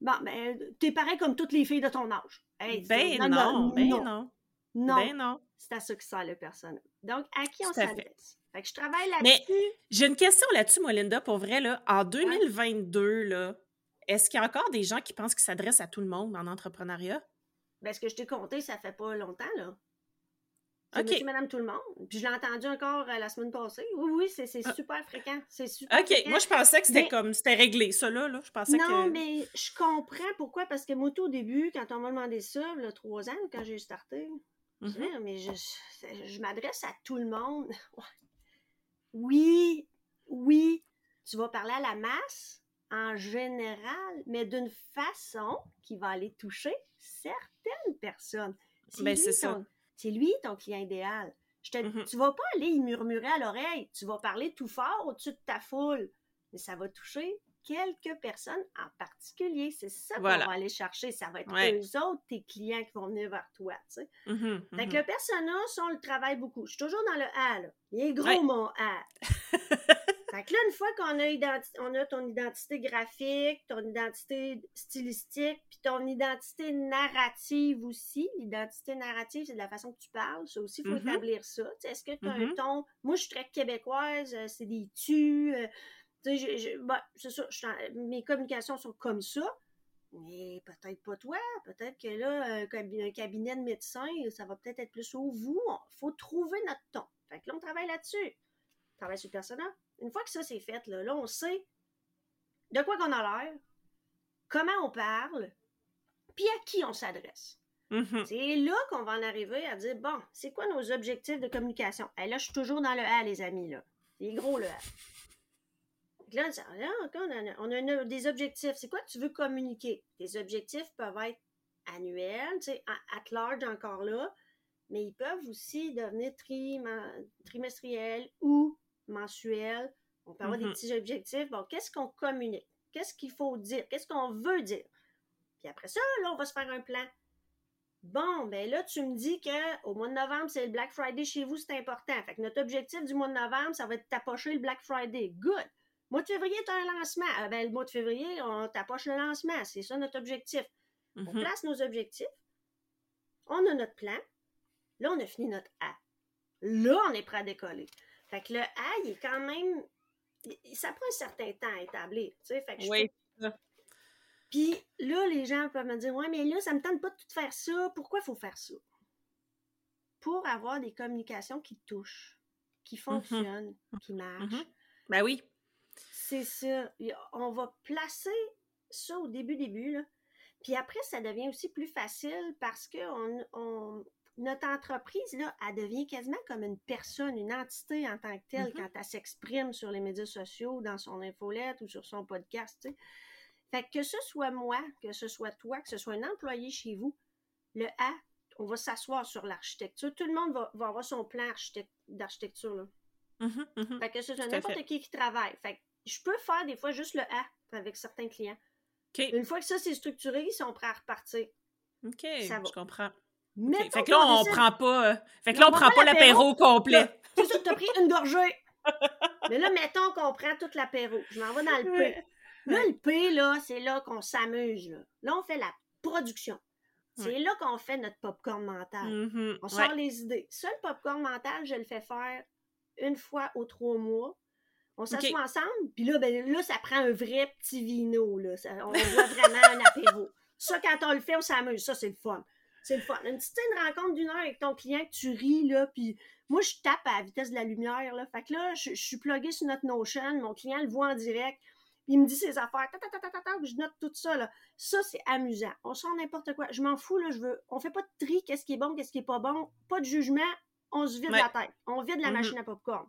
[0.00, 2.44] Bon, ben, t'es pareil comme toutes les filles de ton âge.
[2.88, 4.30] ben non, ben non.
[4.74, 4.96] Non.
[4.96, 5.40] Ben non.
[5.56, 6.80] C'est à ça que sert le persona.
[7.02, 7.86] Donc, à qui on fait.
[7.86, 8.38] s'adresse?
[8.52, 9.72] Fait que je travaille Mais- là-dessus.
[9.90, 11.82] J'ai une question là-dessus, moi, Linda, pour vrai, là.
[11.86, 13.54] En 2022, là,
[14.06, 16.36] est-ce qu'il y a encore des gens qui pensent qu'ils s'adressent à tout le monde
[16.36, 17.22] en entrepreneuriat?
[17.80, 19.74] Ben, ce que je t'ai compté, ça fait pas longtemps, là.
[20.94, 21.10] C'est OK.
[21.10, 22.08] monsieur, madame, tout le monde.
[22.08, 23.84] Puis je l'ai entendu encore euh, la semaine passée.
[23.96, 24.72] Oui, oui, c'est c'est Ah.
[24.74, 25.40] super fréquent.
[25.48, 26.30] C'est super OK, fréquent.
[26.30, 27.34] moi, je pensais que c'était Mais- comme...
[27.34, 28.28] C'était réglé, ça, là.
[28.28, 28.40] là.
[28.44, 29.10] Je pensais Non, que...
[29.10, 30.66] mais je comprends pourquoi.
[30.66, 33.62] Parce que moi, tout au début, quand on m'a demandé ça, là, trois ans, quand
[33.64, 34.28] j'ai starté,
[34.80, 34.92] je Mhm.
[34.92, 37.70] disais, mais je, je- je m'adresse à tout le monde.
[39.12, 39.88] Oui,
[40.26, 40.84] oui,
[41.24, 46.74] tu vas parler à la masse en général, mais d'une façon qui va aller toucher
[46.98, 48.56] certaines personnes.
[49.00, 49.62] Ben, c'est ça.
[49.96, 51.34] C'est lui ton client idéal.
[51.62, 52.04] Je te, Mhm.
[52.04, 53.88] Tu vas pas aller y murmurer à l'oreille.
[53.94, 56.10] Tu vas parler tout fort au-dessus de ta foule.
[56.52, 59.70] Mais ça va toucher quelques personnes en particulier.
[59.70, 60.44] C'est ça Voilà.
[60.44, 61.10] qu'on va aller chercher.
[61.10, 61.72] Ça va être Ouais.
[61.80, 63.72] eux autres, tes clients, qui vont venir vers toi.
[63.88, 64.10] tu sais.
[64.26, 64.88] Mhm, mhm.
[64.90, 66.66] que le persona, ça, on le travaille beaucoup.
[66.66, 67.68] Je suis toujours dans le A, là.
[67.92, 68.40] Il est gros, Ouais.
[68.42, 69.02] mon A.
[70.34, 74.60] fait que là, une fois qu'on a, identi- on a ton identité graphique, ton identité
[74.74, 78.28] stylistique, puis ton identité narrative aussi.
[78.38, 80.46] L'identité narrative, c'est de la façon que tu parles.
[80.48, 81.08] Ça aussi, il faut Mhm.
[81.08, 81.62] établir ça.
[81.84, 82.54] Est-ce que tu as un Mhm.
[82.54, 82.84] ton...
[83.02, 85.54] Moi, je suis très québécoise, euh, c'est des tu.
[85.54, 85.66] euh,
[86.24, 89.42] tu sais, je- je- c'est je mes communications sont comme ça.
[90.12, 91.36] Mais peut-être pas toi.
[91.64, 95.60] Peut-être que là, un cabinet de médecin, ça va peut-être être plus au vous.
[95.68, 97.04] Il faut trouver notre ton.
[97.28, 98.36] Fait que là, on travaille là-dessus.
[98.94, 99.72] On travaille sur le personnage.
[100.00, 101.64] Une fois que ça c'est fait, là, là, on sait
[102.72, 103.54] de quoi qu'on a l'air,
[104.48, 105.52] comment on parle,
[106.34, 107.58] puis à qui on s'adresse.
[107.90, 108.24] Mhm.
[108.26, 112.08] C'est là qu'on va en arriver à dire bon, c'est quoi nos objectifs de communication?
[112.18, 113.84] Et là, je suis toujours dans le A, les amis, là.
[114.20, 114.78] C'est gros, le A.
[116.32, 118.74] Là, là, on a, on a des objectifs.
[118.76, 120.02] C'est quoi que tu veux communiquer?
[120.18, 121.38] Tes objectifs peuvent être
[121.94, 124.34] annuels, tu sais, à- at large encore là,
[124.90, 126.32] mais ils peuvent aussi devenir
[127.44, 129.92] trimestriels ou mensuels.
[130.26, 130.72] On peut avoir des Mhm.
[130.72, 131.50] petits objectifs.
[131.50, 132.66] Bon, qu'est-ce qu'on communique?
[132.92, 133.86] Qu'est-ce qu'il faut dire?
[133.88, 134.84] Qu'est-ce qu'on veut dire?
[135.60, 137.04] Puis après ça, là, on va se faire un plan.
[138.02, 141.24] Bon, ben là, tu me dis que au mois de novembre, c'est le Black Friday
[141.24, 142.22] chez vous, c'est important.
[142.24, 144.82] Fait que notre objectif du mois de novembre, ça va être de tapocher le Black
[144.82, 145.30] Friday.
[145.38, 145.64] Good.
[146.10, 147.24] Mois de février, tu as un lancement.
[147.38, 149.64] Ah, ben, le mois de février, on tapoche le lancement.
[149.64, 150.64] C'est ça notre objectif.
[151.16, 151.40] On Mhm.
[151.40, 152.26] place nos objectifs.
[153.46, 154.18] On a notre plan.
[155.00, 155.94] Là, on a fini notre A.
[156.60, 157.86] Là, on est prêt à décoller.
[158.34, 159.84] Fait que le A, il est quand même.
[160.74, 162.32] Ça prend un certain temps à établir.
[162.32, 162.62] tu sais.
[162.62, 163.10] Fait que Oui.
[164.50, 167.14] puis là, les gens peuvent me dire Ouais, mais là, ça me tente pas de
[167.16, 167.92] tout faire ça.
[167.94, 168.74] Pourquoi il faut faire ça?
[170.20, 172.36] Pour avoir des communications qui touchent,
[172.82, 174.52] qui fonctionnent, qui marchent.
[174.52, 174.64] Mhm.
[175.08, 175.42] Ben oui.
[176.10, 176.92] C'est ça.
[177.32, 178.34] On va placer
[178.90, 180.02] ça au début, début, là.
[180.62, 184.04] Puis après, ça devient aussi plus facile parce que on, on-
[184.36, 188.66] notre entreprise, là, elle devient quasiment comme une personne, une entité en tant que telle
[188.68, 188.72] Mhm.
[188.74, 192.90] quand elle s'exprime sur les médias sociaux, dans son infolette ou sur son podcast, tu
[192.90, 192.96] sais.
[193.70, 196.70] Fait que que ce soit moi, que ce soit toi, que ce soit un employé
[196.70, 197.16] chez vous,
[197.74, 198.12] le A,
[198.58, 200.14] on va s'asseoir sur l'architecture.
[200.14, 202.86] Tout le monde va, va avoir son plan architect- d'architecture, là.
[203.40, 203.98] Mhm, mhm.
[204.00, 205.56] Fait que c'est n'importe qui qui travaille.
[205.62, 208.56] Fait que je peux faire des fois juste le A avec certains clients.
[209.18, 211.46] Une fois que ça c'est structuré, ils sont prêts à repartir.
[212.04, 212.64] OK, Ça va.
[212.66, 213.10] je comprends.
[213.56, 213.92] OK.
[213.92, 215.10] Fait que là, on prend pas...
[215.10, 215.14] euh,
[215.44, 217.08] Fait que là, on prend pas l'apéro complet.
[217.36, 218.54] C'est ça, t'as pris une gorgée.
[219.50, 221.16] Mais là, mettons qu'on prend tout l'apéro.
[221.30, 222.24] Je m'en vais dans le P.
[222.66, 224.88] Là, le P, là, c'est là qu'on s'amuse.
[224.90, 224.98] Là.
[225.22, 225.70] là, on fait la
[226.02, 226.58] production.
[227.16, 229.06] C'est là qu'on fait notre popcorn mental.
[229.08, 229.58] Mhm.
[229.62, 229.72] On Ouais.
[229.72, 230.48] sort les idées.
[230.50, 232.42] Ça, le popcorn mental, je le fais faire
[232.98, 234.36] une fois aux trois mois.
[234.96, 238.38] On s'assoit ensemble, puis là, ben, là, ça prend un vrai petit vino.
[238.38, 238.56] Là.
[238.56, 240.28] Ça- on voit vraiment un apéro.
[240.58, 241.84] Ça, quand on le fait, on s'amuse.
[241.84, 242.44] Ça, c'est le fun.
[242.84, 243.18] C'est le fun.
[243.24, 246.16] Une petite une rencontre d'une heure avec ton client que tu ris, là, puis
[246.50, 248.26] moi, je tape à la vitesse de la lumière, là.
[248.26, 251.14] Fait que là, je, je suis pluguée sur notre Notion, mon client le voit en
[251.14, 251.58] direct,
[252.04, 252.98] puis il me dit ses affaires, ta,
[253.62, 254.50] je note tout ça, là.
[254.76, 255.72] Ça, c'est amusant.
[255.82, 256.66] On sort n'importe quoi.
[256.70, 257.60] Je m'en fous, là, je veux...
[257.70, 260.00] On fait pas de tri, qu'est-ce qui est bon, qu'est-ce qui est pas bon, pas
[260.00, 260.42] de jugement,
[260.92, 261.38] on se vide Ouais.
[261.40, 261.72] la tête.
[261.86, 262.34] On vide la Mhm.
[262.36, 263.08] machine à popcorn.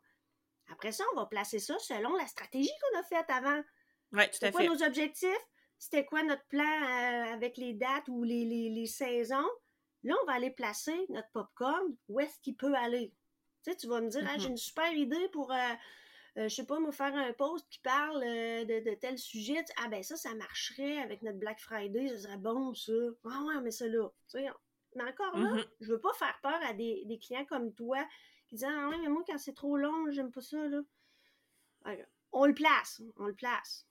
[0.71, 3.61] Après ça, on va placer ça selon la stratégie qu'on a faite avant.
[4.13, 4.67] Ouais, tout C'était à quoi fait.
[4.69, 5.45] nos objectifs?
[5.77, 9.45] C'était quoi notre plan euh, avec les dates ou les, les- les saisons?
[10.05, 13.11] Là, on va aller placer notre popcorn où est-ce qu'il peut aller.
[13.63, 14.39] Tu sais, tu vas me dire, Ah, Mhm.
[14.39, 15.55] j'ai une super idée pour, euh,
[16.37, 19.63] euh, je sais pas, me faire un post qui parle euh, de, de tel sujet.
[19.83, 22.91] Ah ben ça, ça marcherait avec notre Black Friday, ça serait bon ça.
[23.25, 24.07] Ah ouais, mais ça là.
[24.29, 24.47] Tu sais,
[24.95, 25.65] mais encore là, Mhm.
[25.81, 27.97] je veux pas faire peur à des, des clients comme toi
[28.47, 30.81] qui disent Ah ouais, mais moi quand c'est trop long, j'aime pas ça là.
[31.83, 33.87] Alors, On le place, on le place.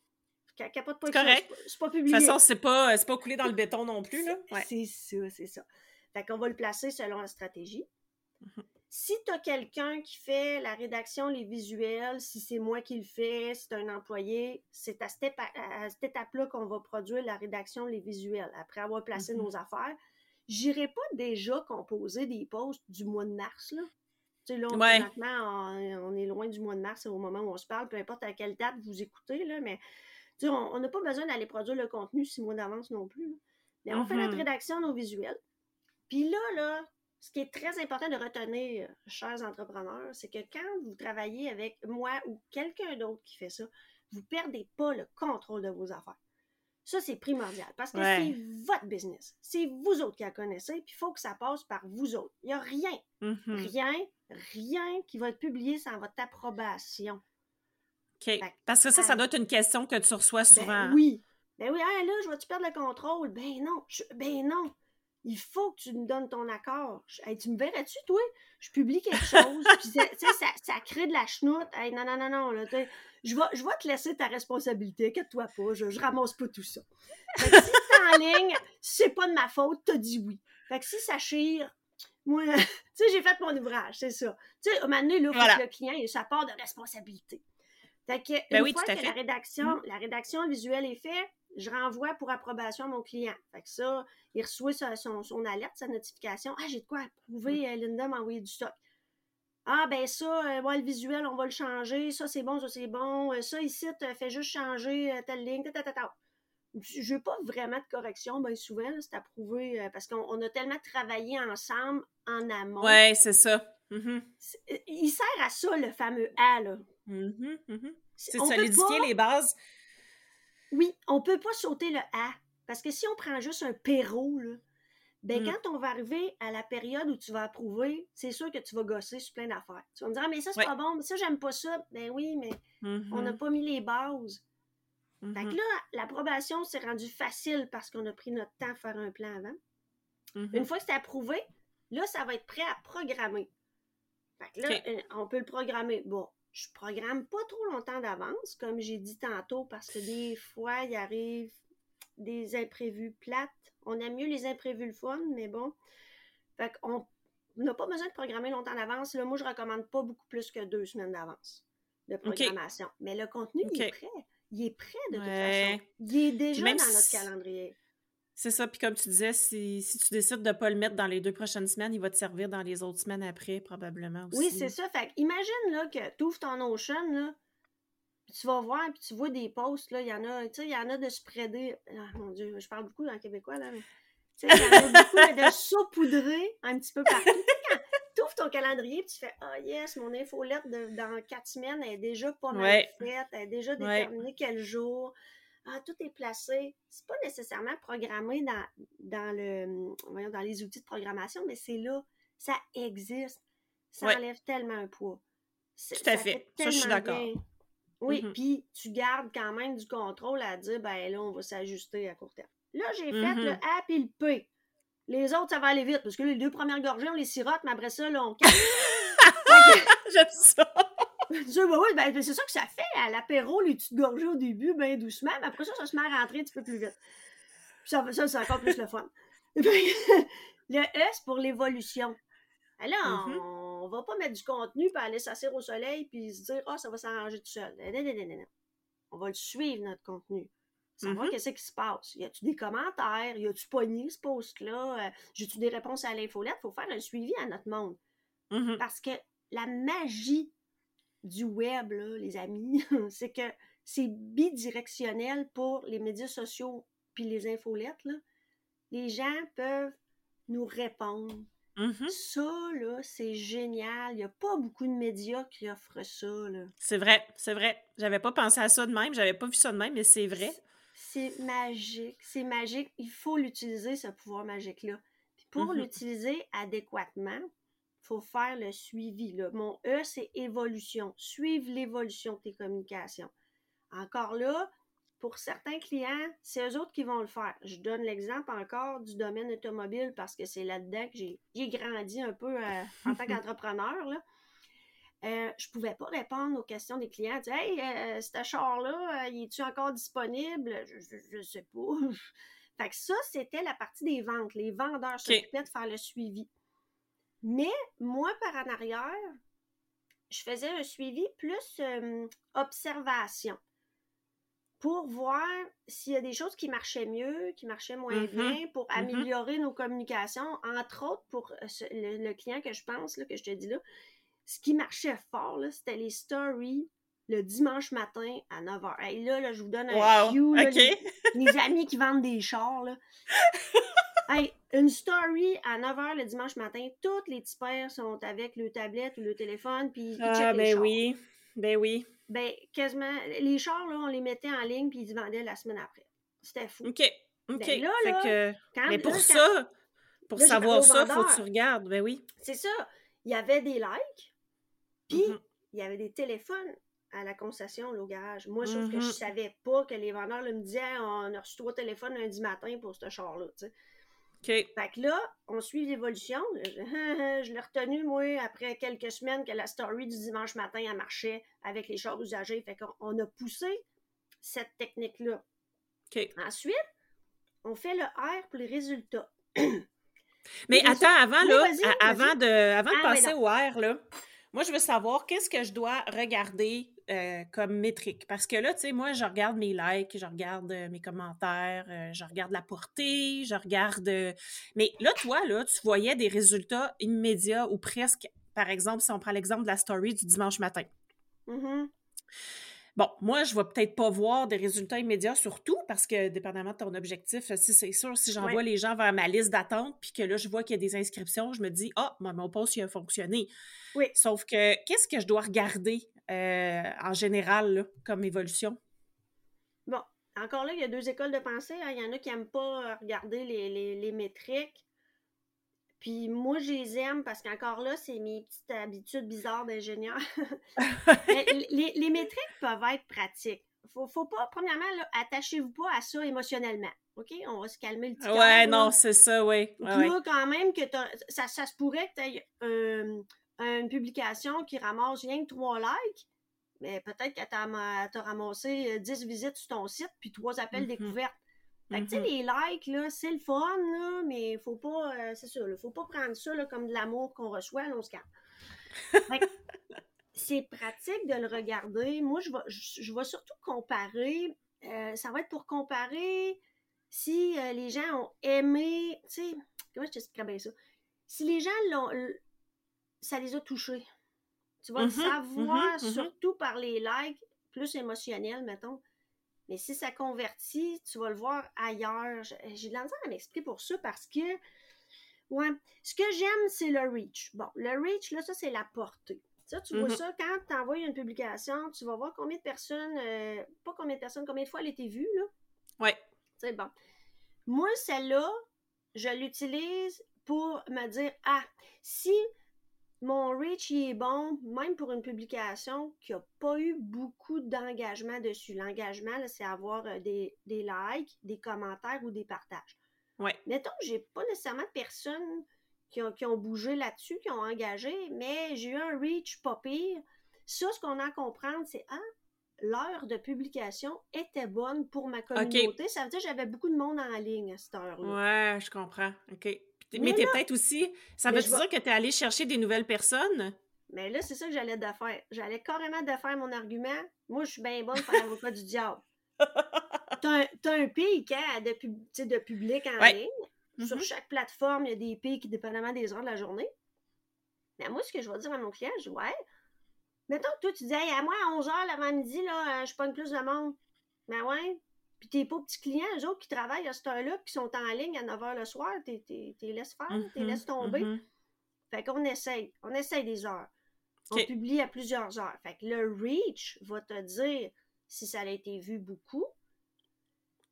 [0.56, 1.50] Ca- Capote pas C'est correct.
[1.66, 2.16] c'est pas- pas De publié.
[2.18, 4.36] toute façon, c'est pas, c'est pas coulé dans le béton non plus, là.
[4.52, 4.62] Ouais.
[4.68, 5.64] C'est ça, c'est ça.
[6.14, 7.84] Fait qu'on va le placer selon la stratégie.
[8.40, 8.64] Mhm.
[8.88, 13.04] Si tu as quelqu'un qui fait la rédaction, les visuels, si c'est moi qui le
[13.04, 15.34] fais, si c'est un employé, c'est à cette,
[16.02, 19.40] étape-là qu'on va produire la rédaction, les visuels, après avoir placé Mhm.
[19.42, 19.96] nos affaires.
[20.46, 23.82] J'irai pas déjà composer des posts du mois de mars, là.
[24.46, 24.98] Tu sais, là, on- Ouais.
[25.00, 27.66] présentement, on, on est loin du mois de mars, c'est au moment où on se
[27.66, 29.78] parle, peu importe à quelle date vous écoutez, là, mais
[30.38, 33.28] tu sais, on n'a pas besoin d'aller produire le contenu six mois d'avance non plus.
[33.28, 33.36] là.
[33.86, 34.38] Mais on fait notre Mhm.
[34.38, 35.38] rédaction, nos visuels.
[36.08, 36.88] Puis là, là,
[37.20, 41.78] ce qui est très important de retenir, chers entrepreneurs, c'est que quand vous travaillez avec
[41.86, 43.64] moi ou quelqu'un d'autre qui fait ça,
[44.12, 46.18] vous ne perdez pas le contrôle de vos affaires.
[46.84, 48.34] Ça, c'est primordial parce que Ouais.
[48.36, 49.34] c'est votre business.
[49.40, 52.34] C'est vous autres qui la connaissez, puis il faut que ça passe par vous autres.
[52.42, 53.38] Il n'y a rien, Mhm.
[53.46, 53.94] rien,
[54.52, 57.22] rien qui va être publié sans votre approbation.
[58.26, 58.38] OK.
[58.66, 60.66] Parce que ça, ça doit être une question que tu reçois souvent.
[60.88, 61.22] Ben oui.
[61.58, 63.28] Ben oui, ah, là, je vais-tu perdre le contrôle?
[63.30, 63.82] Ben non.
[63.88, 64.74] Je- ben non.
[65.26, 67.02] Il faut que tu me donnes ton accord.
[67.24, 68.20] Hey, tu me verrais-tu, toi?
[68.60, 71.66] Je publie quelque chose, puis c'est- tu sais, ça, ça crée de la chenoute.
[71.74, 72.50] Hey, non, non, non, non.
[72.50, 75.08] Là, je, vais, je vais te laisser ta responsabilité.
[75.08, 75.72] Inquiète-toi pas.
[75.72, 76.82] Je, je ramasse pas tout ça.
[77.38, 80.38] Fait que si t'es en ligne, c'est pas de ma faute, t'as dit oui.
[80.68, 81.74] Fait que si ça chire,
[82.26, 82.60] moi, tu
[82.94, 84.36] sais, j'ai fait mon ouvrage, c'est ça.
[84.62, 85.56] Tu sais, à un moment donné, là, Voilà.
[85.58, 87.42] le client ait sa part de responsabilité.
[88.06, 89.02] Fait que, Ben une oui, fois que fait.
[89.02, 93.34] la rédaction, la rédaction visuelle est faite, je renvoie pour approbation à mon client.
[93.52, 96.54] Fait que ça, il reçoit sa- son, son alerte, sa notification.
[96.58, 98.72] Ah, j'ai de quoi approuver, euh, Linda m'a envoyé du stock.
[99.66, 102.10] Ah, ben ça, euh, ouais, le visuel, on va le changer.
[102.10, 103.32] Ça, c'est bon, ça, c'est bon.
[103.32, 103.86] Euh, ça, ici,
[104.18, 105.62] fait juste changer telle ligne.
[105.62, 106.14] ta, ta, ta, ta.
[106.80, 110.48] Je n'ai pas vraiment de correction, bien souvent, c'est approuvé euh, parce qu'on on a
[110.50, 112.82] tellement travaillé ensemble en amont.
[112.82, 113.64] Ouais, c'est ça.
[113.90, 114.22] Mhm.
[114.72, 116.76] Euh, Il sert à ça, le fameux A, là.
[117.06, 117.58] Mhm.
[118.16, 119.54] C'est solidifier pas- les bases.
[120.76, 122.30] Oui, on peut pas sauter le A.
[122.66, 124.56] Parce que si on prend juste un perro, là,
[125.22, 125.44] ben Mm.
[125.46, 128.74] quand on va arriver à la période où tu vas approuver, c'est sûr que tu
[128.74, 129.82] vas gosser sur plein d'affaires.
[129.94, 130.66] Tu vas me dire, Ah, mais ça, c'est Ouais.
[130.66, 131.84] pas bon, mais ça, j'aime pas ça.
[131.92, 132.50] Ben oui, mais
[133.12, 134.42] on n'a Mhm, pas mis les bases.
[135.32, 135.62] Fait que là,
[135.94, 139.54] l'approbation s'est rendue facile parce qu'on a pris notre temps à faire un plan avant.
[140.34, 140.50] mhm.
[140.52, 141.40] Une fois que c'est approuvé,
[141.90, 143.50] là, ça va être prêt à programmer.
[144.38, 146.02] Fait que là, euh, on peut le programmer.
[146.04, 150.84] Bon, je programme pas trop longtemps d'avance, comme j'ai dit tantôt, parce que des fois,
[150.84, 151.52] il arrive
[152.16, 153.50] des imprévus plates.
[153.84, 155.74] On aime mieux les imprévus le fun, mais bon.
[156.56, 157.06] Fait qu'on
[157.56, 159.14] n'a pas besoin de programmer longtemps d'avance.
[159.14, 161.64] Là, moi, je recommande pas beaucoup plus que deux semaines d'avance
[162.08, 162.88] de programmation.
[163.00, 164.06] Mais le contenu, il est prêt.
[164.52, 165.72] Il est prêt de toute Ouais.
[165.72, 165.84] façon.
[165.98, 167.76] Il est déjà même dans notre si- calendrier.
[168.36, 168.66] C'est ça.
[168.66, 171.20] Puis comme tu disais, si, si tu décides de ne pas le mettre dans les
[171.20, 174.38] deux prochaines semaines, il va te servir dans les autres semaines après, probablement aussi.
[174.38, 174.88] Oui, c'est ça.
[174.90, 177.32] Fait imagine là, que tu ouvres ton Ocean, là,
[178.26, 180.54] puis tu vas voir, puis tu vois des posts, là, il y en a, tu
[180.54, 181.76] sais, il y en a de spreader.
[181.90, 183.82] Ah, mon Dieu, je parle beaucoup en québécois, là, mais
[184.40, 187.30] tu sais, il y en a beaucoup là, de saupoudrer un petit peu partout.
[188.16, 191.82] Tu ouvres ton calendrier, puis tu fais Ah yes, mon infolette de, dans quatre semaines,
[191.84, 192.88] elle est déjà pas mal Ouais.
[192.98, 193.78] faite, elle est déjà Ouais.
[193.78, 195.14] déterminée quel jour.
[195.66, 196.74] Ah, tout est placé.
[196.90, 198.64] C'est pas nécessairement programmé dans,
[199.00, 202.04] dans, le, voyons, dans les outils de programmation, mais c'est là.
[202.38, 203.40] Ça existe.
[203.90, 204.16] Ça Ouais.
[204.16, 205.20] enlève tellement un poids.
[205.88, 206.50] Tout à fait.
[206.58, 207.18] Ça, je suis d'accord.
[208.00, 208.32] Oui, Mhm.
[208.32, 212.14] puis tu gardes quand même du contrôle à dire, ben là, on va s'ajuster à
[212.14, 212.48] court terme.
[212.74, 213.44] Là, j'ai fait Mhm.
[213.44, 214.48] le A puis le P.
[215.06, 217.60] Les autres, ça va aller vite, parce que les deux premières gorgées, on les sirote,
[217.64, 218.36] mais après ça, là, on
[220.12, 220.72] J'aime ça.
[221.34, 222.82] Ben oui, ben, c'est ça que ça fait.
[223.06, 226.02] À l'apéro, les petites gorgées au début, bien doucement, mais après ça, ça se met
[226.02, 226.96] à rentrer un petit peu plus vite.
[227.82, 229.08] Puis ça, ça c'est encore plus le fun.
[229.56, 232.14] le E, c'est pour l'évolution.
[232.80, 236.34] Ben là, on, on va pas mettre du contenu puis aller s'asseoir au soleil puis
[236.34, 237.74] se dire, ah, ça va s'arranger tout seul.
[237.78, 238.44] Non, non, non.
[239.12, 240.48] On va le suivre, notre contenu.
[240.96, 241.30] Savoir Mhm.
[241.32, 242.14] qu'est-ce qui se passe.
[242.14, 243.36] Y a-tu des commentaires?
[243.36, 245.06] Y a-tu pogné ce post-là?
[245.06, 246.56] Euh, J'ai-tu des réponses à l'infolette?
[246.62, 247.96] Faut faire un suivi à notre monde.
[248.50, 248.76] Mhm.
[248.78, 249.10] Parce que
[249.50, 250.52] la magie
[251.24, 253.42] du web, là, les amis, c'est que
[253.84, 256.84] c'est bidirectionnel pour les médias sociaux
[257.14, 258.02] puis les infolettes.
[258.04, 258.14] Là.
[258.90, 259.92] Les gens peuvent
[260.48, 261.34] nous répondre.
[261.76, 262.08] Mhm.
[262.08, 264.12] Ça, là, c'est génial.
[264.12, 266.26] Il n'y a pas beaucoup de médias qui offrent ça.
[266.78, 267.76] C'est vrai, c'est vrai.
[267.98, 270.26] J'avais pas pensé à ça de même, j'avais pas vu ça de même, mais c'est
[270.28, 270.52] vrai.
[270.94, 272.16] C'est magique.
[272.22, 272.92] C'est magique.
[272.98, 275.00] Il faut l'utiliser, ce pouvoir magique-là.
[275.36, 275.78] Puis pour Mhm.
[275.80, 277.40] l'utiliser adéquatement,
[278.04, 279.32] faut faire le suivi.
[279.32, 279.50] Là.
[279.52, 281.14] Mon E, c'est évolution.
[281.16, 283.30] Suivre l'évolution de tes communications.
[283.92, 284.70] Encore là,
[285.18, 287.54] pour certains clients, c'est eux autres qui vont le faire.
[287.62, 292.32] Je donne l'exemple encore du domaine automobile parce que c'est là-dedans que j'ai grandi un
[292.32, 294.04] peu euh, en tant qu'entrepreneur.
[294.04, 294.22] là.
[295.24, 297.40] Euh, je pouvais pas répondre aux questions des clients.
[297.40, 300.70] Dire, hey, euh, cet char-là, euh, il est-tu encore disponible?
[300.86, 301.80] Je, je sais pas.
[302.76, 304.52] Fait que ça, c'était la partie des ventes.
[304.54, 306.48] Les vendeurs s'occupaient de faire le suivi.
[307.46, 309.12] Mais moi, par en arrière,
[310.30, 313.56] je faisais un suivi plus euh, observation
[314.80, 315.46] pour voir
[315.86, 318.26] s'il y a des choses qui marchaient mieux, qui marchaient moins Mhm.
[318.28, 318.98] bien, pour Mhm.
[318.98, 323.24] améliorer nos communications, entre autres pour euh, ce- le, le client que je pense, là,
[323.26, 323.78] que je te dis là.
[324.46, 326.88] Ce qui marchait fort, c'était les stories
[327.28, 328.96] le dimanche matin à 9h.
[329.00, 330.54] Hey, là, là, je vous donne un Wow!
[330.54, 330.74] là, OK.
[330.74, 330.98] les,
[331.34, 332.82] les amis qui vendent des chars.
[332.84, 332.96] Là.
[334.28, 338.70] Hey, une story à 9h le dimanche matin, tous les petits pères sont avec le
[338.70, 340.80] tablette ou le téléphone, puis ils Ah, les ben chars.
[340.82, 341.16] oui.
[341.56, 342.06] Ben oui.
[342.28, 345.54] Ben, quasiment, les chars, là, on les mettait en ligne, puis ils se vendaient la
[345.56, 346.06] semaine après.
[346.42, 346.86] C'était fou.
[346.86, 347.02] OK.
[347.50, 347.58] OK.
[347.66, 349.70] Ben là, Fait là, que- Quand- mais pour là, quand- ça,
[350.28, 351.88] pour savoir ça, faut que tu regardes.
[351.88, 352.24] Ben oui.
[352.40, 352.68] C'est ça.
[353.24, 354.34] Il y avait des likes,
[355.08, 355.38] puis Mhm.
[355.74, 356.74] il y avait des téléphones
[357.12, 358.48] à la concession, au garage.
[358.48, 359.02] Moi, sauf que Mhm.
[359.02, 362.40] je savais pas que les vendeurs là, me disaient on a reçu trois téléphones lundi
[362.40, 363.46] matin pour ce char-là.
[363.58, 363.72] tu sais.
[364.44, 366.40] Fait que là, on suit l'évolution.
[366.64, 371.42] Je l'ai retenu, moi, après quelques semaines que la story du dimanche matin, elle marchait
[371.62, 372.62] avec les chars usagés.
[372.62, 373.84] Fait qu'on on a poussé
[374.40, 375.42] cette technique-là.
[376.46, 376.74] Ensuite,
[377.64, 379.30] on fait le R pour les résultats.
[380.68, 383.98] Mais Les attends, avant, Oui, là, avant de, avant Ah, passer au R, là,
[384.52, 388.26] moi, je veux savoir qu'est-ce que je dois regarder euh, comme métrique.
[388.26, 391.84] Parce que là, tu sais, moi, je regarde mes likes, je regarde euh, mes commentaires,
[391.88, 394.08] euh, je regarde la portée, je regarde.
[394.74, 398.26] Mais là, toi, là, tu voyais des résultats immédiats ou presque.
[398.54, 400.84] Par exemple, si on prend l'exemple de la story du dimanche matin.
[401.46, 401.88] Mhm.
[402.96, 406.76] Bon, moi, je vais peut-être pas voir des résultats immédiats, surtout parce que, dépendamment de
[406.76, 408.62] ton objectif, si c'est sûr, si j'envoie Ouais.
[408.62, 410.94] les gens vers ma liste d'attente, puis que là, je vois qu'il y a des
[410.94, 413.48] inscriptions, je me dis, ah, mon, mon post, il a fonctionné.
[413.96, 414.06] Oui.
[414.14, 416.08] Sauf que, qu'est-ce que je dois regarder?
[416.30, 418.76] Euh, en général, là, comme évolution?
[419.86, 420.00] Bon,
[420.40, 421.74] encore là, il y a deux écoles de pensée.
[421.82, 421.90] hein.
[421.90, 424.84] Il y en a qui n'aiment pas euh, regarder les, les- les métriques.
[426.00, 430.18] Puis moi, je les aime parce qu'encore là, c'est mes petites habitudes bizarres d'ingénieur.
[431.28, 433.64] Mais les, les métriques peuvent être pratiques.
[433.94, 434.84] Faut, faut pas, premièrement,
[435.20, 436.90] attachez-vous pas à ça émotionnellement.
[437.16, 437.28] OK?
[437.46, 439.68] On va se calmer le petit ouais, non, c'est ça, oui.
[439.78, 440.80] Ouais, quand même, que
[441.28, 443.06] ça, ça se pourrait que tu aies
[443.58, 446.28] une publication qui ramasse rien que trois likes,
[446.80, 447.40] mais peut-être que
[448.10, 450.88] tu as, ramassé euh, 10 visites sur ton site puis trois appels Mhm.
[450.88, 451.34] découvertes.
[451.90, 452.24] Fait que, tu sais, Mhm.
[452.24, 455.90] les likes, là, c'est le fun, là, mais faut pas, euh, c'est ça, là, faut
[455.90, 458.22] pas prendre ça là, comme de l'amour qu'on reçoit, là, on se calme.
[459.12, 459.44] Fait que
[460.34, 462.20] c'est pratique de le regarder.
[462.22, 464.56] Moi, je vais, je, je vais surtout comparer.
[464.84, 466.58] euh, ça va être pour comparer
[467.10, 469.18] si euh, les gens ont aimé.
[469.30, 469.54] Tu sais,
[469.94, 470.70] comment je t'expliquerais bien ça?
[471.26, 472.10] Si les gens l'ont.
[473.24, 474.04] Ça les a touchés.
[474.82, 479.00] Tu vas le savoir surtout par les likes plus émotionnels, mettons.
[479.68, 482.44] Mais si ça convertit, tu vas le voir ailleurs.
[482.74, 484.40] J'ai de la misère à m'expliquer pour ça parce que.
[485.48, 485.70] Ouais.
[486.02, 487.50] Ce que j'aime, c'est le reach.
[487.54, 489.40] Bon, le reach, là, ça, c'est la portée.
[489.66, 490.16] Ça, tu vois Mhm.
[490.16, 494.16] ça quand tu envoies une publication, tu vas voir combien de personnes, euh, pas combien
[494.16, 495.44] de personnes, combien de fois elle a été vue, là.
[496.00, 496.18] Ouais.
[496.58, 496.90] C'est bon.
[497.66, 498.46] Moi, celle-là,
[499.14, 501.64] je l'utilise pour me dire, ah,
[502.02, 502.34] si
[503.24, 508.38] mon reach il est bon, même pour une publication qui n'a pas eu beaucoup d'engagement
[508.40, 508.74] dessus.
[508.74, 512.98] L'engagement, c'est avoir euh, des, des likes, des commentaires ou des partages.
[513.38, 513.58] Ouais.
[513.66, 515.64] Mettons que j'ai pas nécessairement de personnes
[516.10, 519.80] qui ont, qui ont bougé là-dessus, qui ont engagé, mais j'ai eu un reach pas
[519.82, 520.20] pire.
[520.66, 522.18] Ça, ce qu'on a à comprendre, c'est ah,
[522.80, 526.08] l'heure de publication était bonne pour ma communauté.
[526.08, 528.74] Ça veut dire que j'avais beaucoup de monde en ligne à cette heure-là.
[528.74, 529.32] Ouais, je comprends.
[529.52, 529.80] OK.
[530.14, 531.12] T'es- Mais Mais t'es peut-être aussi.
[531.36, 533.74] Ça veut dire que tu es allé chercher des nouvelles personnes?
[534.10, 535.42] Mais là, c'est ça que j'allais de faire.
[535.50, 537.08] J'allais carrément de faire mon argument.
[537.48, 539.20] Moi, je suis bien bonne pour faire l'avocat du diable.
[540.40, 540.66] T'as un,
[541.02, 543.32] un pic hein, de, pub- public en Ouais.
[543.32, 544.06] ligne.
[544.06, 544.22] Sur Mhm.
[544.22, 546.88] chaque plateforme, il y a des pics dépendamment des heures de la journée.
[547.98, 549.54] Mais moi, ce que je vais dire à mon client, je dis Ouais,
[550.48, 553.32] mettons que toi, tu dis Hey, à moi, à 11h l'avant-midi, là, euh, je pogne
[553.32, 553.94] plus de monde.
[554.48, 554.98] Mais ouais.
[555.40, 558.12] Puis tes pauvres petits clients, eux autres qui travaillent à cette heure-là, qui sont en
[558.14, 559.42] ligne à 9h le soir, t'es
[559.82, 561.24] laisses faire, t'es Mhm, laisses tomber.
[561.24, 561.40] mhm.
[562.10, 562.92] Fait qu'on essaye.
[563.02, 563.88] On essaye des heures.
[564.50, 565.76] On publie à plusieurs heures.
[565.82, 567.90] Fait que le reach va te dire
[568.28, 569.66] si ça a été vu beaucoup.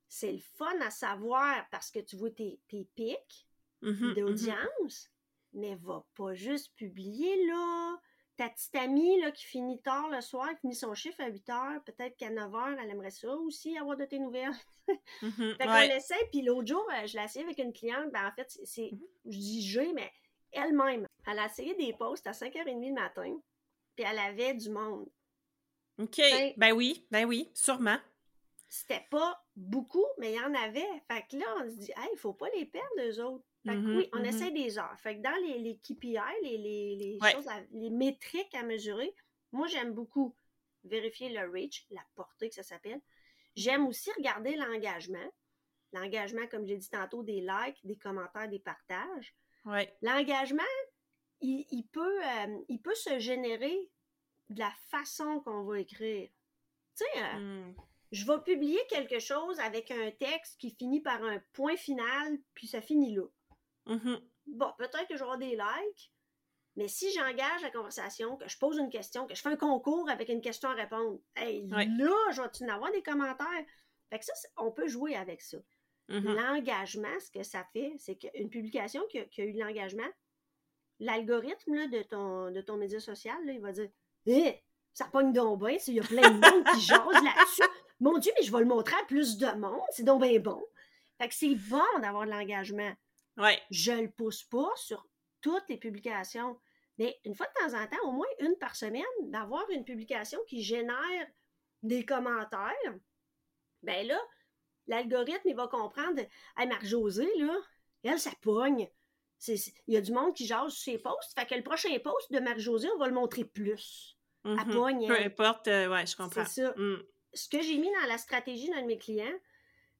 [0.08, 3.46] C'est le fun à savoir parce que tu vois tes, tes pics
[3.82, 4.14] Mhm, mhm.
[4.14, 5.10] d'audience,
[5.54, 8.00] mais va pas juste publier là.
[8.42, 11.48] Ta petite amie là, qui finit tard le soir, qui finit son chiffre à 8
[11.50, 14.50] heures, peut-être qu'à 9 heures, elle aimerait ça aussi, avoir de tes nouvelles.
[14.88, 14.96] Mhm,
[15.60, 15.86] Fait qu'on ouais.
[15.86, 18.90] l'essaie, puis l'autre jour, euh, je l'ai essayé avec une cliente, ben en fait, c'est-
[18.90, 19.00] Mhm.
[19.26, 20.10] je dis j'ai, mais
[20.50, 23.36] elle-même, elle a essayé des posts à 5h30 le matin,
[23.94, 25.08] puis elle avait du monde.
[25.98, 26.16] OK.
[26.16, 27.98] Ben- Ben oui, ben oui, sûrement.
[28.68, 30.88] c'était pas beaucoup, mais il y en avait.
[31.08, 33.44] Fait que là, on se dit, hey, il faut pas les perdre, eux autres.
[33.64, 34.24] Fait que Mhm, oui, on mhm.
[34.24, 34.98] essaie des heures.
[34.98, 37.32] Fait que dans les, les KPI, les, les, les Ouais.
[37.32, 39.14] choses, à- les métriques à mesurer,
[39.52, 40.34] moi, j'aime beaucoup
[40.84, 43.00] vérifier le reach, la portée que ça s'appelle.
[43.54, 45.32] J'aime aussi regarder l'engagement.
[45.92, 49.34] L'engagement, comme j'ai dit tantôt, des likes, des commentaires, des partages.
[49.64, 49.94] Ouais.
[50.02, 50.62] L'engagement,
[51.40, 53.90] il, il peut, euh, il peut se générer
[54.48, 56.28] de la façon qu'on va écrire.
[56.96, 57.74] Tu sais, euh, Mm.
[58.10, 62.66] je vais publier quelque chose avec un texte qui finit par un point final, puis
[62.66, 63.26] ça finit là.
[63.86, 64.20] Mhm.
[64.46, 66.12] Bon, peut-être que j'aurai des likes,
[66.76, 70.08] mais si j'engage la conversation, que je pose une question, que je fais un concours
[70.08, 73.64] avec une question à répondre, hey, là, je vais-tu en avoir des commentaires?
[74.10, 75.58] Fait que ça, on peut jouer avec ça.
[76.08, 76.34] Mhm.
[76.34, 80.08] L'engagement, ce que ça fait, c'est qu'une publication qui a, qui a eu de l'engagement,
[80.98, 83.90] l'algorithme là, de, ton, de ton média social, là, il va dire
[84.26, 84.54] Eh,
[84.92, 87.62] ça pogne donc bien, il y a plein de monde qui jase là-dessus.
[88.00, 90.62] Mon Dieu, mais je vais le montrer à plus de monde, c'est donc bien bon.
[91.18, 92.92] Fait que c'est bon d'avoir de l'engagement.
[93.36, 93.60] Ouais.
[93.70, 95.06] Je le pousse pas sur
[95.40, 96.58] toutes les publications.
[96.98, 100.38] Mais une fois de temps en temps, au moins une par semaine, d'avoir une publication
[100.46, 101.26] qui génère
[101.82, 102.94] des commentaires,
[103.82, 104.20] ben là,
[104.86, 106.20] l'algorithme, il va comprendre,
[106.56, 107.56] hey, Marc-Josée, là,
[108.04, 108.88] elle, ça pogne.
[109.48, 112.30] Il y a du monde qui jase sur ses posts, fait que le prochain post
[112.30, 114.16] de Marc-Josée, on va le montrer plus.
[114.44, 114.72] Mhm.
[114.72, 115.26] pogne, Peu elle.
[115.26, 116.44] importe, euh, ouais, je comprends.
[116.44, 116.74] C'est ça.
[116.76, 117.02] Mm.
[117.32, 119.38] Ce que j'ai mis dans la stratégie d'un de mes clients,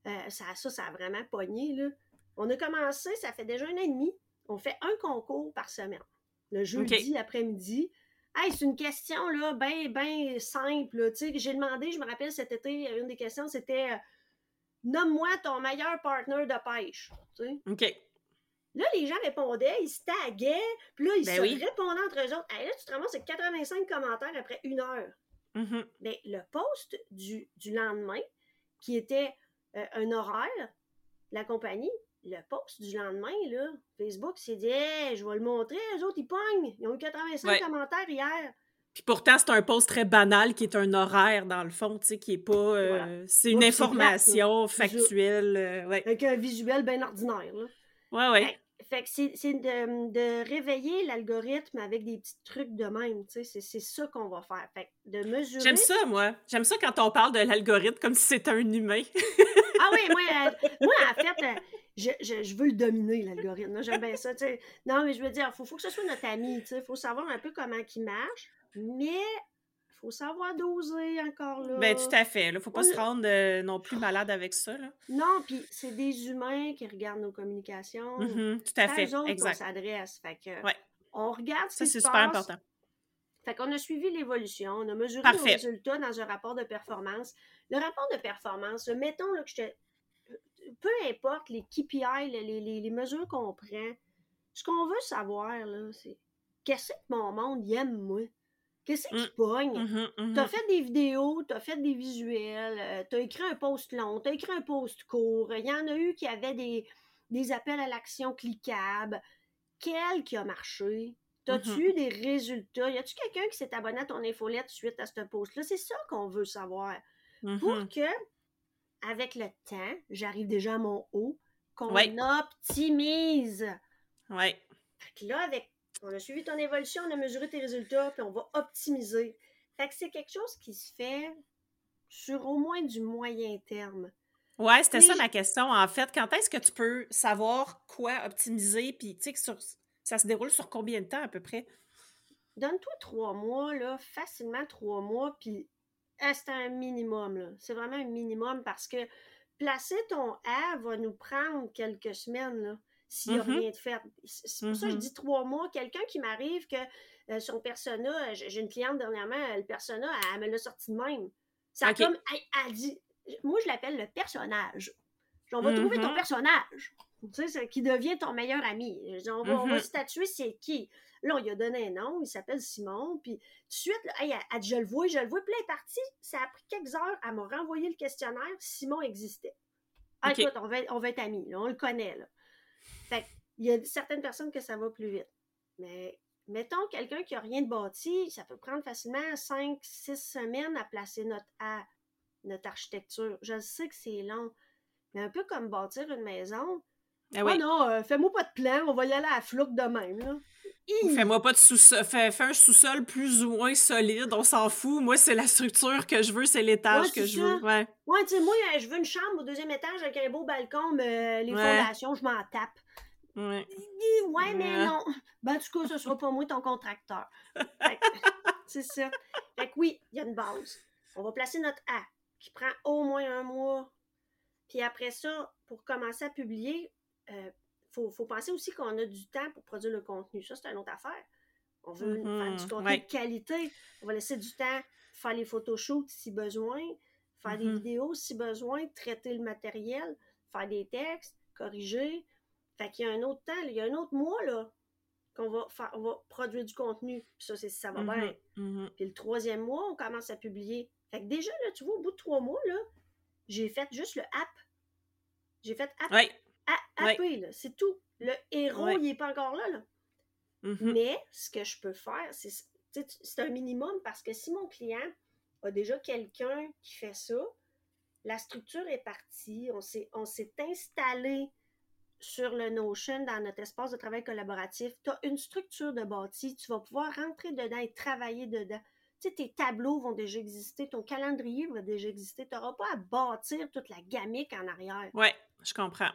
[0.07, 1.89] euh, ça, ça, ça a vraiment pogné, là.
[2.37, 4.13] On a commencé, ça fait déjà un an et demi,
[4.49, 6.03] on fait un concours par semaine.
[6.51, 7.91] Le jeudi après-midi.
[8.35, 11.13] Hey, c'est une question, là, bien, bien simple.
[11.13, 13.97] Tu sais, j'ai demandé, je me rappelle cet été, une des questions, c'était euh,
[14.85, 17.11] Nomme-moi ton meilleur partner de pêche.
[17.37, 17.61] Tu sais.
[17.71, 17.97] OK.
[18.75, 20.57] Là, les gens répondaient, ils se taguaient,
[20.95, 21.55] puis là, ils Ben se oui.
[21.63, 22.47] répondaient entre eux autres.
[22.51, 25.09] Hey, là, tu te ramasses avec 85 commentaires après une heure.
[25.55, 25.85] Mhm.
[26.01, 28.21] Ben, le post du, du lendemain,
[28.81, 29.33] qui était
[29.77, 30.73] euh, un horaire,
[31.33, 31.93] la compagnie,
[32.25, 33.67] le post du lendemain, là,
[33.99, 36.75] Facebook s'est dit Hey, je vais le montrer, eux autres, ils pognent.
[36.79, 37.61] Ils ont eu 85 Ouais.
[37.61, 38.53] commentaires hier.
[38.95, 42.07] Puis pourtant, c'est un post très banal qui est un horaire, dans le fond, tu
[42.07, 42.53] sais, qui est pas...
[42.53, 43.07] euh, Voilà.
[43.27, 45.57] C'est une information factuelle.
[45.57, 46.03] euh, ouais.
[46.05, 47.53] Avec un visuel bien ordinaire.
[47.55, 47.65] Là.
[48.13, 48.59] Ouais, ouais.
[48.89, 53.25] Fait que c'est de, de réveiller l'algorithme avec des petits trucs de même.
[53.27, 54.69] tu sais, C'est ça qu'on va faire.
[54.75, 55.63] Fait que de mesurer.
[55.63, 56.35] J'aime ça, moi.
[56.49, 59.03] J'aime ça quand on parle de l'algorithme comme si c'était un humain.
[59.85, 61.55] Ah oui, moi, euh, moi en fait, euh,
[61.97, 63.83] je, je- je veux le dominer, l'algorithme.
[63.83, 64.33] J'aime bien ça.
[64.33, 64.61] tu sais.
[64.87, 66.63] Non, mais je veux dire, il faut, faut que ce soit notre ami.
[66.71, 69.11] Il faut savoir un peu comment il marche, mais
[70.03, 71.79] faut savoir doser encore là.
[71.79, 72.53] Ben, tout à fait.
[72.53, 74.77] Là, faut pas On se rendre euh, non plus malade avec ça.
[74.77, 74.93] Là.
[75.09, 78.19] Non, puis c'est des humains qui regardent nos communications.
[78.19, 79.05] Mhm, tout à fait.
[79.15, 79.55] autres qu'on Exact.
[79.55, 80.19] s'adresse.
[80.21, 80.77] Fait que, Ouais.
[81.15, 82.43] on regarde ce Ça, c'est super passe.
[82.49, 82.63] important.
[83.45, 85.39] Fait qu'on a suivi l'évolution, on a mesuré Parfait.
[85.39, 87.35] nos résultats dans un rapport de performance.
[87.71, 89.73] Le rapport de performance, mettons là, que je te.
[90.81, 93.93] Peu importe les KPI, les, les- les- les mesures qu'on prend,
[94.55, 96.17] ce qu'on veut savoir, là, c'est
[96.65, 98.21] qu'est-ce que mon monde y aime, moi?
[98.85, 99.29] Qu'est-ce qui Mm.
[99.37, 99.79] pogne?
[99.79, 100.35] Mhm, mhm.
[100.35, 104.33] T'as fait des vidéos, t'as fait des visuels, euh, t'as écrit un post long, t'as
[104.33, 105.55] écrit un post court.
[105.55, 106.87] Il y en a eu qui avaient des,
[107.31, 109.23] des appels à l'action cliquables.
[109.79, 111.15] Quel qui a marché?
[111.45, 112.89] T'as-tu eu des résultats?
[112.91, 115.63] Y a-tu quelqu'un qui s'est abonné à ton infolette suite à ce post-là?
[115.65, 116.97] C'est ça qu'on veut savoir.
[117.59, 118.07] Pour que,
[119.09, 121.37] avec le temps, j'arrive déjà à mon haut,
[121.75, 122.15] qu'on Ouais.
[122.21, 123.67] optimise.
[124.31, 124.65] Ouais.
[124.99, 125.72] Fait que là, avec,
[126.03, 129.37] on a suivi ton évolution, on a mesuré tes résultats, puis on va optimiser.
[129.77, 131.31] Fait que c'est quelque chose qui se fait
[132.09, 134.11] sur au moins du moyen terme.
[134.59, 135.65] Ouais, c'était Oui, ça ma question.
[135.71, 138.93] En fait, quand est-ce que tu peux savoir quoi optimiser?
[138.93, 139.57] Puis, tu sais, sur-
[140.05, 141.67] ça se déroule sur combien de temps à peu près?
[142.57, 145.69] Donne-toi trois mois, là, facilement trois mois, puis
[146.19, 147.49] c'est un minimum, là?
[147.59, 148.99] C'est vraiment un minimum parce que
[149.59, 152.79] placer ton A va nous prendre quelques semaines, là,
[153.15, 153.59] s'il n'y a Mhm.
[153.59, 154.01] rien de fait.
[154.25, 155.01] C'est pour ça que je Mhm.
[155.01, 155.69] dis trois mois.
[155.71, 156.77] Quelqu'un qui m'arrive que
[157.29, 160.91] euh, son persona, j'ai j'ai une cliente dernièrement, le persona, elle, elle me l'a sorti
[160.93, 161.31] de même.
[161.75, 161.99] Ça a Ok.
[161.99, 162.99] comme, elle, elle dit,
[163.45, 164.93] moi je l'appelle le personnage.
[165.53, 166.95] On va trouver ton personnage.
[167.35, 168.99] Tu sais, qui devient ton meilleur ami.
[169.29, 170.89] On, va, on va statuer c'est qui.
[171.23, 174.13] Là, on lui a donné un nom, il s'appelle Simon, puis tout de suite, là,
[174.21, 175.41] hey, elle, je le vois, je le vois.
[175.43, 178.43] Puis là, elle est partie, ça a pris quelques heures, elle m'a renvoyé le questionnaire,
[178.59, 179.55] Simon existait.
[180.23, 182.25] Ah, écoute, on va, être- on va être amis, là, on le connaît, là.
[183.09, 183.27] Fait
[183.59, 185.29] il y a certaines personnes que ça va plus vite.
[185.79, 186.19] Mais
[186.49, 190.85] mettons quelqu'un qui n'a rien de bâti, ça peut prendre facilement 5, 6 semaines à
[190.85, 191.83] placer notre A,
[192.45, 193.39] notre architecture.
[193.43, 194.51] Je sais que c'est long,
[195.15, 196.83] mais un peu comme bâtir une maison.
[197.35, 197.59] Ah Oh oui.
[197.59, 200.19] non, euh, fais-moi pas de plan, on va y aller à la flouque de même,
[200.19, 200.37] là.
[201.15, 202.05] Fais-moi pas de sous-sol.
[202.05, 205.03] Fais, un sous-sol plus ou moins solide, on s'en fout.
[205.03, 207.63] Moi, c'est la structure que je veux, c'est l'étage que je veux.
[207.63, 210.45] Ouais, ouais tu sais, moi, je veux une chambre au deuxième étage avec un beau
[210.45, 212.79] balcon, mais les fondations, je m'en tape.
[213.37, 213.67] Ouais.
[214.29, 215.03] Ouais, mais non.
[215.43, 217.27] Ben, du coup, ce sera pas moi ton contracteur.
[218.67, 219.11] c'est ça.
[219.59, 220.79] Fait que oui, il y a une base.
[221.17, 222.03] On va placer notre A,
[222.39, 223.91] qui prend au moins un mois.
[224.69, 226.93] Puis après ça, pour commencer à publier,
[227.31, 227.51] euh,
[227.93, 230.43] faut, faut penser aussi qu'on a du temps pour produire le contenu.
[230.43, 231.25] Ça, c'est une autre affaire.
[231.85, 232.69] On veut faire du mm-hmm.
[232.69, 233.73] contenu de qualité.
[234.03, 234.81] On va laisser du temps
[235.13, 236.81] pour faire les photoshoots si besoin,
[237.43, 237.75] faire des mm-hmm.
[237.75, 240.17] vidéos si besoin, traiter le matériel,
[240.53, 242.25] faire des textes, corriger.
[242.79, 244.73] Fait qu'il y a un autre temps, il y a un autre mois, là,
[245.35, 247.27] qu'on va faire, on va produire du contenu.
[247.37, 248.21] Puis ça, c'est si ça va mm-hmm.
[248.55, 248.91] bien.
[248.97, 250.91] Puis le troisième mois, on commence à publier.
[251.11, 252.77] Fait que déjà, là, tu vois, au bout de trois mois, là,
[253.49, 254.49] j'ai fait juste le app.
[255.63, 256.11] J'ai fait app.
[257.53, 258.01] C'est tout.
[258.21, 259.69] Le héros, il n'est pas encore là.
[259.69, 259.83] là.
[260.63, 260.93] Mm-hmm.
[260.93, 265.13] Mais ce que je peux faire, c'est un minimum parce que si mon client
[265.63, 267.35] a déjà quelqu'un qui fait ça,
[268.25, 271.51] la structure est partie, on s'est installé
[272.21, 274.93] sur le Notion dans notre espace de travail collaboratif.
[275.03, 278.81] Tu as une structure de bâti, tu vas pouvoir rentrer dedans et travailler dedans.
[279.21, 282.49] Tu sais, tes tableaux vont déjà exister, ton calendrier va déjà exister.
[282.49, 285.11] Tu n'auras pas à bâtir toute la gamique en arrière.
[285.15, 285.29] Oui,
[285.63, 286.11] je comprends.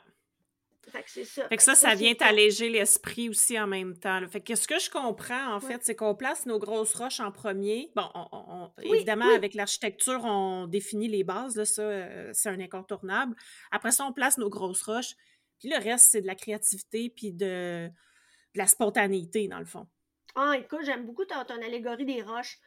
[0.89, 1.47] Fait que c'est ça.
[1.47, 4.25] Fait que ça, ça, vient t'alléger l'esprit aussi en même temps.
[4.27, 7.31] Fait que ce que je comprends, en fait, c'est qu'on place nos grosses roches en
[7.31, 7.91] premier.
[7.95, 8.09] Bon,
[8.81, 13.35] évidemment, avec l'architecture, on définit les bases, là, ça, euh, c'est un incontournable.
[13.71, 15.15] Après ça, on place nos grosses roches.
[15.59, 17.89] Puis le reste, c'est de la créativité puis de,
[18.55, 19.87] la spontanéité, dans le fond.
[20.35, 22.59] Ah, écoute, j'aime beaucoup ton, allégorie des roches.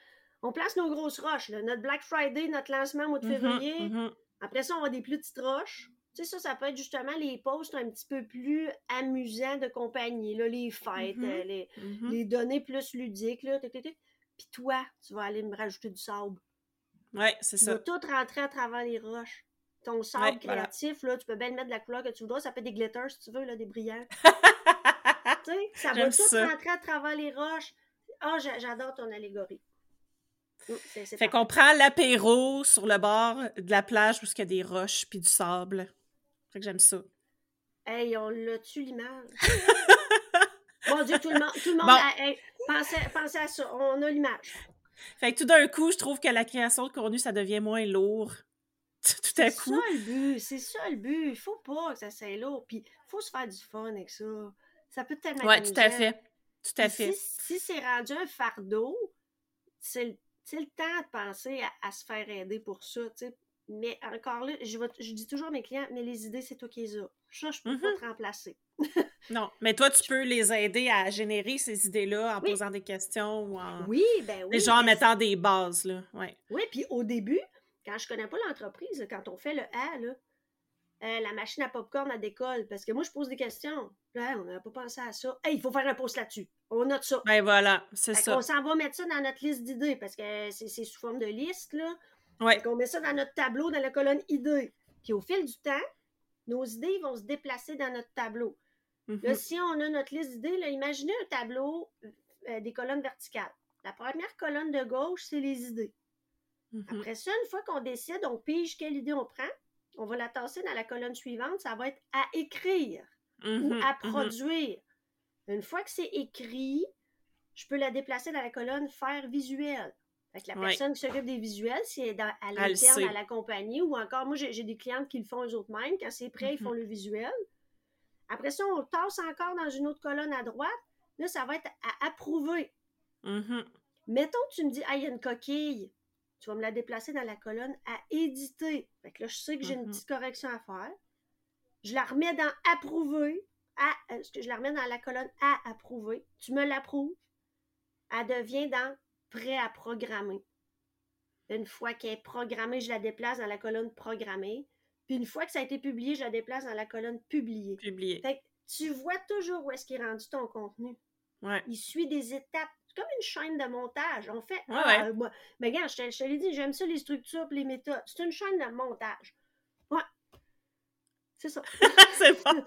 [0.43, 1.63] On place nos grosses roches, là.
[1.63, 3.89] notre Black Friday, notre lancement au mois de mm-hmm, février.
[3.89, 4.11] Mm-hmm.
[4.41, 5.91] Après ça, on a des plus petites roches.
[6.15, 9.69] Tu sais, ça, ça peut être justement les posts un petit peu plus amusants de
[9.69, 11.41] compagnie, là, les fêtes, mm-hmm.
[11.41, 11.69] euh, les,
[12.11, 13.43] les, données plus ludiques.
[13.43, 16.41] Là, Puis toi, tu vas aller me rajouter du sable.
[17.15, 17.79] Oui, c'est ça.
[17.79, 19.47] Tu vas tout rentrer à travers les roches.
[19.85, 22.41] Ton sable créatif, là, tu peux bien mettre de la couleur que tu voudras.
[22.41, 24.07] Ça peut être des glitters, si tu veux, là, des brillants.
[25.45, 27.73] tu sais, ça va tout rentrer à travers les roches.
[28.21, 29.61] Ah, oh, j'adore ton allégorie.
[30.87, 34.63] Fait qu'on prend l'apéro sur le bord de la plage où il y a des
[34.63, 35.89] roches puis du sable.
[36.51, 37.03] Fait que j'aime ça.
[37.87, 39.29] Hey, on l'a-tu l'image?
[40.89, 42.37] Mon Dieu, tout le monde, tout le monde
[43.13, 43.75] pensez, à ça.
[43.75, 44.55] On a l'image.
[45.19, 47.85] Fait que tout d'un coup, je trouve que la création de contenu, ça devient moins
[47.87, 48.33] lourd.
[49.03, 49.71] tout à coup.
[49.71, 51.29] C'est ça le but, c'est ça le but.
[51.31, 52.67] Il faut pas que ça soit lourd.
[52.67, 54.25] Puis il faut se faire du fun avec ça.
[54.91, 56.21] Ça peut tellement Ouais, tout à fait.
[56.63, 57.13] Tout à fait.
[57.13, 58.97] Si, c'est rendu un fardeau,
[59.79, 63.01] c'est le, temps de penser à, se faire aider pour ça.
[63.73, 66.69] Mais encore là, je, je, dis toujours à mes clients, mais les idées, c'est toi
[66.69, 67.09] qui les as.
[67.31, 68.01] Ça, je peux pas mm-hmm.
[68.01, 68.57] te remplacer.
[69.31, 73.45] non, mais toi, tu peux les aider à générer ces idées-là en posant des questions
[73.45, 73.87] ou en.
[73.87, 74.51] Oui, ben oui.
[74.51, 76.03] Déjà en mettant des bases, là.
[76.13, 76.37] Ouais.
[76.51, 77.41] Oui, puis au début,
[77.87, 80.15] quand je connais pas l'entreprise, quand on fait le A, là,
[81.03, 83.91] euh, la machine à popcorn à décolle, parce que moi, je pose des questions.
[84.15, 85.39] Là, on n'a pas pensé à ça.
[85.45, 86.49] Hey, il faut faire un post là-dessus.
[86.71, 87.23] On note ça.
[87.25, 88.37] Ben voilà, c'est ça.
[88.37, 91.27] On s'en va mettre ça dans notre liste d'idées, parce que c'est sous forme de
[91.27, 91.89] liste, là.
[92.41, 92.67] Ouais.
[92.67, 94.73] On met ça dans notre tableau, dans la colonne idées.
[95.03, 95.87] Puis au fil du temps,
[96.47, 98.57] nos idées vont se déplacer dans notre tableau.
[99.09, 99.35] Là, mm-hmm.
[99.35, 101.91] si on a notre liste d'idées, imaginez un tableau
[102.49, 103.53] euh, des colonnes verticales.
[103.85, 105.93] La première colonne de gauche, c'est les idées.
[106.73, 106.99] Mm-hmm.
[106.99, 109.49] Après ça, une fois qu'on décide, on pige quelle idée on prend,
[109.97, 113.05] on va la tasser dans la colonne suivante, ça va être à écrire
[113.43, 113.83] ou mm-hmm.
[113.83, 114.79] à produire.
[115.49, 116.85] Une fois que c'est écrit,
[117.55, 119.93] je peux la déplacer dans la colonne faire visuel.
[120.33, 123.83] Fait la personne qui s'occupe des visuels, si elle est à l'interne à la compagnie,
[123.83, 125.97] ou encore, moi, j'ai des clientes qui le font eux-autres mêmes.
[125.99, 126.77] Quand c'est prêt, ils font mm-hmm.
[126.77, 127.33] le visuel.
[128.29, 130.71] Après ça, on tasse encore dans une autre colonne à droite.
[131.19, 132.73] Là, ça va être à approuver.
[134.07, 135.91] Mettons que tu me dis, ah, il y a une coquille
[136.41, 138.89] tu vas me la déplacer dans la colonne à éditer.
[139.03, 139.91] Fait que là, je sais que j'ai une mm-hmm.
[139.91, 140.91] petite correction à faire.
[141.85, 143.47] Je la remets dans approuver.
[143.77, 146.25] À, euh, je la remets dans la colonne à approuver.
[146.39, 147.15] Tu me l'approuves.
[148.11, 148.97] Elle devient dans
[149.31, 150.43] prêt à programmer.
[151.49, 154.67] Une fois qu'elle est programmée, je la déplace dans la colonne programmée.
[155.07, 157.77] Puis une fois que ça a été publié, je la déplace dans la colonne publié.
[157.77, 158.21] Publié.
[158.21, 160.97] Fait que tu vois toujours où est-ce qu'il est rendu ton contenu.
[161.43, 161.63] Ouais.
[161.67, 164.31] Il suit des étapes c'est comme une chaîne de montage.
[164.31, 164.61] On fait.
[164.69, 165.09] Ah,
[165.61, 168.03] mais regarde, je te, l'ai dit, j'aime ça les structures et les méthodes.
[168.07, 169.35] C'est une chaîne de montage.
[169.91, 170.03] Ouais.
[171.39, 171.63] C'est ça.
[172.19, 172.65] c'est bon.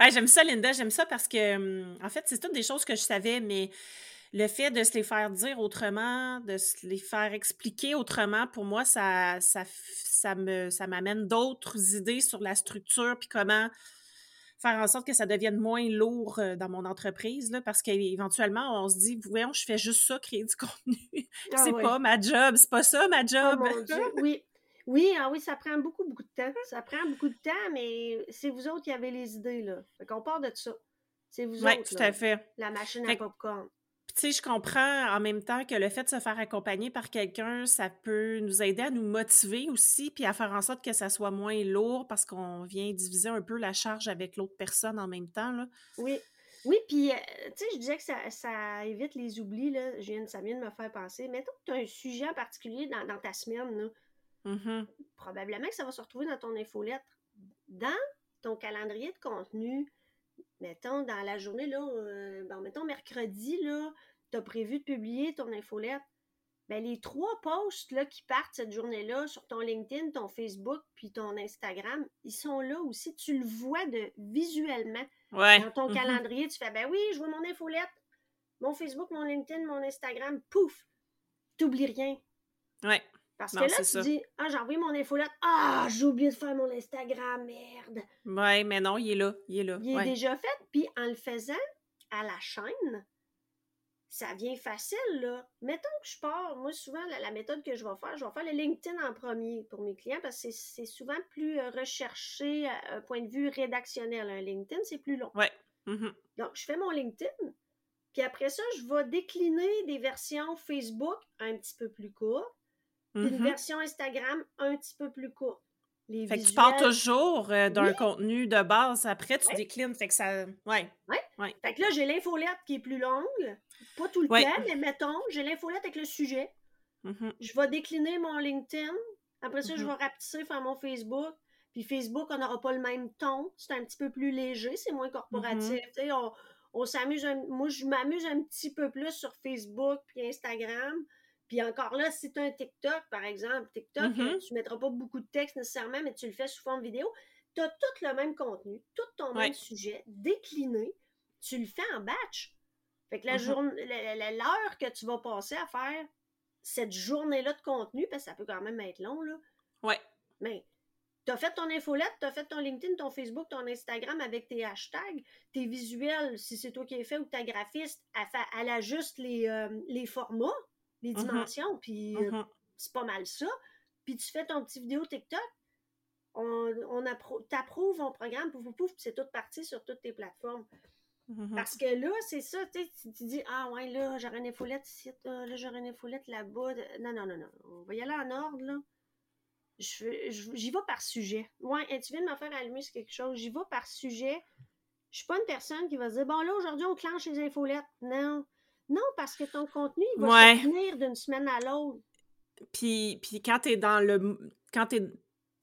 [0.10, 0.72] j'aime ça, Linda.
[0.72, 3.70] J'aime ça parce que, hum, en fait, c'est toutes des choses que je savais, mais
[4.32, 8.64] le fait de se les faire dire autrement, de se les faire expliquer autrement, pour
[8.64, 9.64] moi, ça, ça,
[10.04, 13.68] ça me, ça m'amène d'autres idées sur la structure puis comment
[14.62, 18.84] faire en sorte que ça devienne moins lourd euh, dans mon entreprise, là, parce qu'éventuellement,
[18.84, 21.28] on se dit, voyons, je fais juste ça, créer du contenu.
[21.52, 23.60] Ah c'est pas ma job, c'est pas ça ma Oh job.
[24.22, 24.44] oui.
[24.86, 26.52] Oui, ah oui, ça prend beaucoup, beaucoup de temps.
[26.68, 29.78] Ça prend beaucoup de temps, mais c'est vous autres qui avez les idées, là.
[29.98, 30.72] Fait qu'on part de ça.
[31.30, 32.44] C'est vous autres, tout là, à fait.
[32.58, 33.68] la machine Fait à que- popcorn.
[34.10, 36.90] Puis, tu sais, je comprends en même temps que le fait de se faire accompagner
[36.90, 40.84] par quelqu'un, ça peut nous aider à nous motiver aussi, puis à faire en sorte
[40.84, 44.56] que ça soit moins lourd parce qu'on vient diviser un peu la charge avec l'autre
[44.56, 45.52] personne en même temps.
[45.52, 45.68] Là.
[45.98, 46.18] Oui.
[46.64, 47.14] Oui, puis, euh,
[47.56, 50.00] tu sais, je disais que ça, ça évite les oublis, là.
[50.00, 51.28] Je viens, ça vient de me faire penser.
[51.28, 53.88] Mettons que tu as un sujet en particulier dans, dans ta semaine, là.
[54.42, 54.86] Mhm.
[55.16, 57.04] probablement que ça va se retrouver dans ton infolettre.
[57.68, 57.88] Dans
[58.42, 59.88] ton calendrier de contenu,
[60.60, 63.92] mettons, dans la journée, là, euh, bon, mettons, mercredi, là,
[64.30, 66.02] tu as prévu de publier ton infolette.
[66.68, 71.10] Ben, les trois posts là, qui partent cette journée-là sur ton LinkedIn, ton Facebook, puis
[71.10, 73.16] ton Instagram, ils sont là aussi.
[73.16, 75.58] Tu le vois de, visuellement Ouais.
[75.60, 75.94] dans ton Mhm.
[75.94, 76.46] calendrier.
[76.48, 77.88] Tu fais, ben oui, je vois mon infolette,
[78.60, 80.86] mon Facebook, mon LinkedIn, mon Instagram, pouf,
[81.56, 82.16] t'oublies rien.
[82.84, 83.02] Ouais.
[83.40, 84.02] Parce Non, que là, tu ça.
[84.02, 85.30] dis, ah, j'ai envoyé mon infolette.
[85.40, 88.00] Ah, j'ai oublié de faire mon Instagram, merde.
[88.26, 89.34] Ouais, mais non, il est là.
[89.48, 89.78] Il est là.
[89.80, 90.46] Il est déjà fait.
[90.70, 91.54] Puis en le faisant
[92.10, 93.06] à la chaîne,
[94.10, 95.48] ça vient facile, là.
[95.62, 98.30] Mettons que je pars, moi, souvent, la, la méthode que je vais faire, je vais
[98.30, 102.66] faire le LinkedIn en premier pour mes clients parce que c'est- souvent plus euh, recherché
[102.66, 104.28] à un point de vue rédactionnel.
[104.28, 105.30] Un LinkedIn, c'est plus long.
[105.34, 105.50] Ouais.
[105.86, 106.12] Mhm.
[106.36, 107.30] Donc, je fais mon LinkedIn.
[108.12, 112.44] Puis après ça, je vais décliner des versions Facebook un petit peu plus courtes,
[113.14, 113.44] puis une Mhm.
[113.44, 115.62] version Instagram un petit peu plus courte.
[116.08, 117.94] Les Fait que tu pars toujours euh, d'un Oui.
[117.94, 119.54] contenu de base, après tu Ouais.
[119.54, 119.94] déclines.
[119.94, 120.44] Fait que ça.
[120.66, 120.90] Ouais.
[121.62, 123.58] Fait que là, j'ai l'infolette qui est plus longue.
[123.96, 124.42] Pas tout le Ouais.
[124.42, 126.50] temps, mais mettons, j'ai l'infolette avec le sujet.
[127.04, 127.32] Mhm.
[127.40, 128.92] Je vais décliner mon LinkedIn.
[129.42, 129.86] Après ça, je Mhm.
[129.88, 131.34] vais rapetisser faire mon Facebook.
[131.72, 133.52] Puis Facebook, on n'aura pas le même ton.
[133.56, 135.80] C'est un petit peu plus léger, c'est moins corporatif.
[135.80, 136.32] Tu sais, on
[136.72, 137.24] on s'amuse.
[137.24, 140.94] un- Moi, je m'amuse un petit peu plus sur Facebook puis Instagram.
[141.50, 144.20] Puis encore là, si tu un TikTok, par exemple, TikTok, Mhm.
[144.28, 146.80] euh, tu ne mettras pas beaucoup de texte nécessairement, mais tu le fais sous forme
[146.80, 147.12] vidéo.
[147.56, 149.46] Tu as tout le même contenu, tout ton Ouais.
[149.46, 150.94] même sujet décliné.
[151.40, 152.54] Tu le fais en batch.
[153.10, 153.38] Fait que la Mhm.
[153.40, 153.84] journée,
[154.14, 156.06] la- l'heure que tu vas passer à faire
[156.62, 159.36] cette journée-là de contenu, parce que ça peut quand même être long, là,
[159.82, 159.98] Ouais.
[160.40, 160.64] mais
[161.26, 164.46] tu as fait ton infolette, tu as fait ton LinkedIn, ton Facebook, ton Instagram avec
[164.46, 168.04] tes hashtags, tes visuels, si c'est toi qui les fait ou ta graphiste,
[168.56, 170.54] elle ajuste les, euh, les formats,
[171.02, 171.22] les Mhm.
[171.22, 172.44] dimensions, puis Mhm.
[172.76, 173.46] c'est pas mal ça.
[174.04, 175.40] Puis tu fais ton petit vidéo TikTok,
[176.34, 176.42] on,
[176.88, 180.12] on appro- t'approuve ton programme, pouf, pouf, pouf, puis c'est tout parti sur toutes tes
[180.12, 180.66] plateformes.
[181.28, 181.54] Mhm.
[181.54, 184.86] Parce que là, c'est ça, tu sais, tu dis, ah ouais, là, j'aurais une infolette
[184.88, 186.74] ici, ah, là, j'aurais une infolette là-bas.
[187.00, 187.50] Non, non, non, non.
[187.64, 188.76] On va y aller en ordre, là.
[189.78, 191.50] J'y vais par sujet.
[191.60, 193.38] Ouais, et tu viens de me faire allumer sur quelque chose.
[193.38, 194.38] J'y vais par sujet.
[195.10, 197.38] Je suis pas une personne qui va se dire, bon, là, aujourd'hui, on clenche les
[197.40, 197.84] infolettes.
[198.02, 198.44] Non.
[198.90, 200.56] Non, parce que ton contenu, il va Ouais.
[200.58, 202.00] se tenir d'une semaine à l'autre.
[202.72, 204.38] Puis, puis quand t'es dans le.
[204.74, 205.00] Quand t'es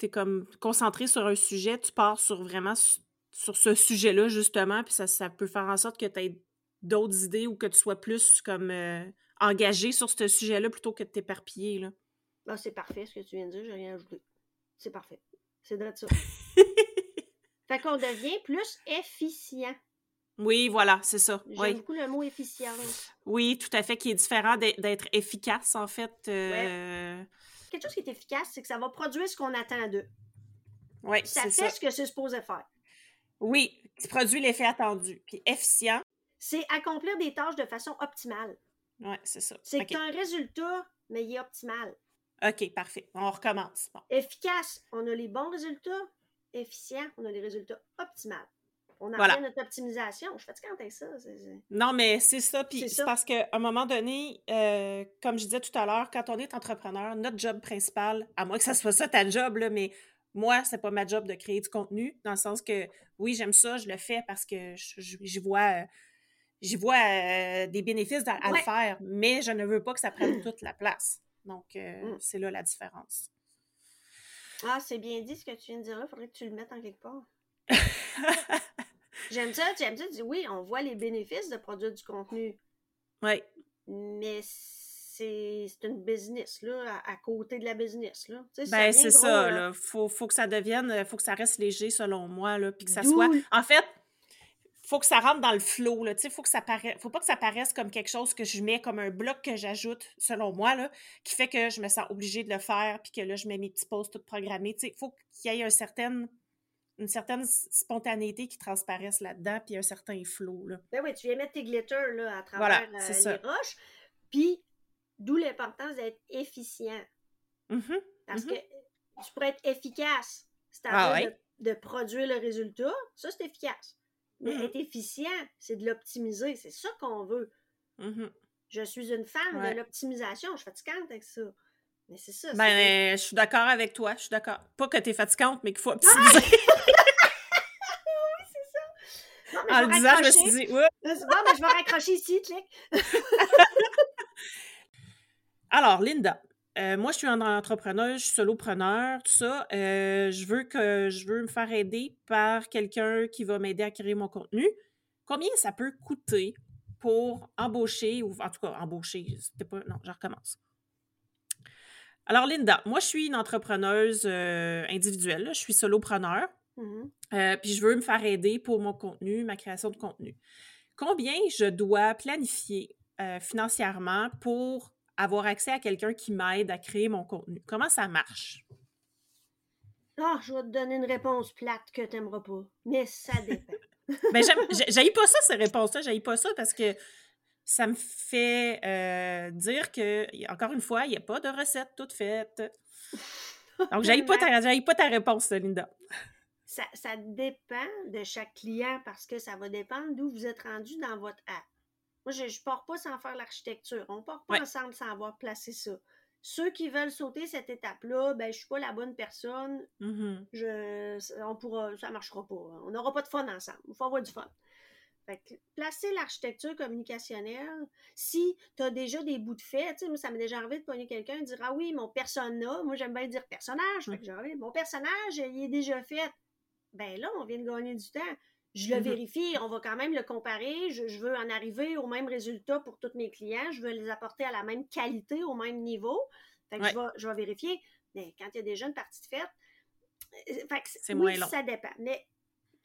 [0.02, 3.00] es comme concentré sur un sujet, tu pars sur vraiment su-
[3.32, 6.42] sur ce sujet-là, justement, puis ça, ça peut faire en sorte que tu aies
[6.82, 9.04] d'autres idées ou que tu sois plus comme euh,
[9.40, 11.80] engagé sur ce sujet-là plutôt que de t'éparpiller.
[11.80, 11.92] là.
[12.48, 14.22] Ah, c'est parfait ce que tu viens de dire, j'ai rien ajouté.
[14.78, 15.20] C'est parfait.
[15.64, 16.08] C'est de ça.
[17.68, 19.76] fait qu'on devient plus efficient.
[20.38, 21.42] Oui, voilà, c'est ça.
[21.48, 21.74] J'aime Oui.
[21.76, 23.10] beaucoup le mot efficience.
[23.26, 26.14] oui, tout à fait, qui est différent d'être efficace, en fait.
[26.28, 27.24] euh,
[27.72, 30.08] Quelque chose qui est efficace, c'est que ça va produire ce qu'on attend d'eux.
[31.04, 31.70] Oui, Ça fait ça.
[31.70, 32.66] ce que c'est supposé faire.
[33.40, 35.22] Oui, qui produit l'effet attendu.
[35.26, 36.02] Puis efficient.
[36.40, 38.58] C'est accomplir des tâches de façon optimale.
[39.00, 39.58] Oui, c'est ça.
[39.64, 39.88] C'est OK.
[39.88, 41.96] que tu as un résultat, mais il est optimal.
[42.44, 43.10] OK, parfait.
[43.14, 43.90] On recommence.
[43.94, 44.02] Bon.
[44.10, 46.02] Efficace, on a les bons résultats.
[46.54, 48.48] Efficient, on a les résultats optimales.
[49.00, 49.36] On en Voilà.
[49.36, 50.30] à notre optimisation.
[50.34, 51.06] Je suis fatiguée avec ça.
[51.70, 52.64] Non, mais c'est ça.
[52.64, 56.30] Puis C'est parce qu'à un moment donné, euh, comme je disais tout à l'heure, quand
[56.30, 59.70] on est entrepreneur, notre job principal, à moins que ça soit ça ta job, là,
[59.70, 59.92] mais
[60.34, 62.88] moi, c'est pas ma job de créer du contenu, dans le sens que
[63.20, 65.86] oui, j'aime ça, je le fais parce que j'y vois, euh,
[66.62, 68.58] j'y vois euh, des bénéfices à, à Ouais.
[68.60, 71.22] le faire, mais je ne veux pas que ça prenne toute la place.
[71.46, 72.18] Donc, euh, Mm.
[72.20, 73.30] c'est là la différence.
[74.68, 76.08] Ah, c'est bien dit ce que tu viens de dire là.
[76.08, 77.24] Faudrait que tu le mettes en quelque part.
[79.32, 80.06] J'aime ça, j'aime ça.
[80.24, 82.58] Oui, on voit les bénéfices de produire du contenu,
[83.24, 83.42] oui,
[83.88, 88.46] mais c'est une business, là, à, à côté de la business, là.
[88.54, 89.72] Tu sais, ben c'est ça, là.
[89.74, 92.86] Faut, faut que ça devienne, euh, faut que ça reste léger selon moi, là, puis
[92.86, 93.30] que ça soit...
[93.52, 93.84] En fait,
[94.84, 96.96] faut que ça rentre dans le flow, là, tu sais, faut que ça paraisse...
[97.00, 99.56] Faut pas que ça paraisse comme quelque chose que je mets comme un bloc que
[99.56, 100.92] j'ajoute, selon moi, là,
[101.24, 103.58] qui fait que je me sens obligée de le faire, puis que là, je mets
[103.58, 106.28] mes petits posts tout programmés, tu sais, faut qu'il y ait un certain
[107.00, 110.68] une certaine spontanéité qui transparaisse là-dedans, puis un certain flow.
[110.68, 110.80] Là.
[110.92, 113.78] Ben oui, tu viens mettre tes glitters là, à travers euh, les roches.
[114.32, 114.64] Puis,
[115.20, 117.02] d'où l'importance d'être efficient.
[117.70, 118.50] Mm-hmm, Parce mm-hmm.
[118.50, 123.98] que tu pourrais être efficace, c'est-à-dire ah de, produire le résultat, ça c'est efficace.
[124.40, 124.66] Mais mm-hmm.
[124.66, 127.52] être efficient, c'est de l'optimiser, c'est ça qu'on veut.
[128.70, 131.42] Je suis une femme de l'optimisation, je suis fatigante avec ça.
[132.10, 132.54] Mais c'est ça.
[132.54, 134.60] Ben, je suis d'accord avec toi, je suis d'accord.
[134.78, 136.40] Pas que tu es fatigante, mais qu'il faut optimiser.
[136.40, 136.46] oui,
[138.52, 138.68] c'est
[139.52, 139.66] ça.
[139.70, 140.88] en le disant, je me suis dit, ouais.
[141.04, 142.66] Bon, mais je vais raccrocher ici, clic.
[145.70, 146.42] Alors, Linda,
[146.78, 149.68] euh, moi, je suis un entrepreneur, je suis solopreneur, tout ça.
[149.74, 153.92] Euh, je veux que je veux me faire aider par quelqu'un qui va m'aider à
[153.92, 154.66] créer mon contenu.
[155.26, 156.54] Combien ça peut coûter
[157.00, 159.80] pour embaucher, ou en tout cas, embaucher, c'était pas.
[159.88, 160.58] Non, je recommence.
[162.28, 167.04] Alors, Linda, moi, je suis une entrepreneuse euh, individuelle, je suis solopreneur, mmh
[167.34, 170.38] euh, puis je veux me faire aider pour mon contenu, ma création de contenu.
[170.96, 177.10] Combien je dois planifier euh, financièrement pour avoir accès à quelqu'un qui m'aide à créer
[177.10, 177.62] mon contenu?
[177.66, 178.66] Comment ça marche?
[180.18, 183.74] Ah, je vais te donner une réponse plate que tu n'aimeras pas, mais ça dépend.
[184.34, 184.42] mais
[184.88, 186.02] j'aille pas ça, ces réponses-là.
[186.02, 186.96] J'aille pas ça parce que
[187.68, 191.92] ça me fait euh, dire que, encore une fois, il n'y a pas de recette
[191.98, 192.64] toute faite.
[193.92, 194.48] Donc, j'aille pas, ta,
[194.86, 195.90] pas ta réponse, Linda.
[196.66, 200.98] Ça, ça, dépend de chaque client parce que ça va dépendre d'où vous êtes rendu
[201.02, 201.64] dans votre app.
[202.26, 204.06] Moi, je ne pars pas sans faire l'architecture.
[204.08, 205.92] On ne part pas ensemble sans avoir placé ça.
[206.42, 209.86] Ceux qui veulent sauter cette étape-là, ben, je ne suis pas la bonne personne.
[210.00, 210.46] Mm-hmm.
[210.54, 212.56] je, on pourra, ça ne marchera pas.
[212.56, 213.80] On n'aura pas de fun ensemble.
[213.90, 214.50] Il faut avoir du fun
[215.76, 220.32] placer l'architecture communicationnelle, si tu as déjà des bouts de fait, tu sais, moi, ça
[220.32, 223.28] m'est déjà arrivé de pogner quelqu'un et dire Ah oui, mon persona, moi j'aime bien
[223.28, 224.08] dire personnage,
[224.58, 226.32] mon personnage, il est déjà fait.
[226.94, 228.22] Ben là, on vient de gagner du temps.
[228.74, 229.02] Je le mm-hmm.
[229.02, 230.92] vérifie, on va quand même le comparer.
[230.92, 233.72] Je, veux en arriver au même résultat pour tous mes clients.
[233.72, 236.20] Je veux les apporter à la même qualité, au même niveau.
[236.70, 237.82] Fait que je, vais, vérifier.
[238.14, 239.50] Mais quand il y a déjà une partie de fête,
[240.50, 241.48] euh, moins long.
[241.48, 241.90] ça dépend.
[241.98, 242.28] Mais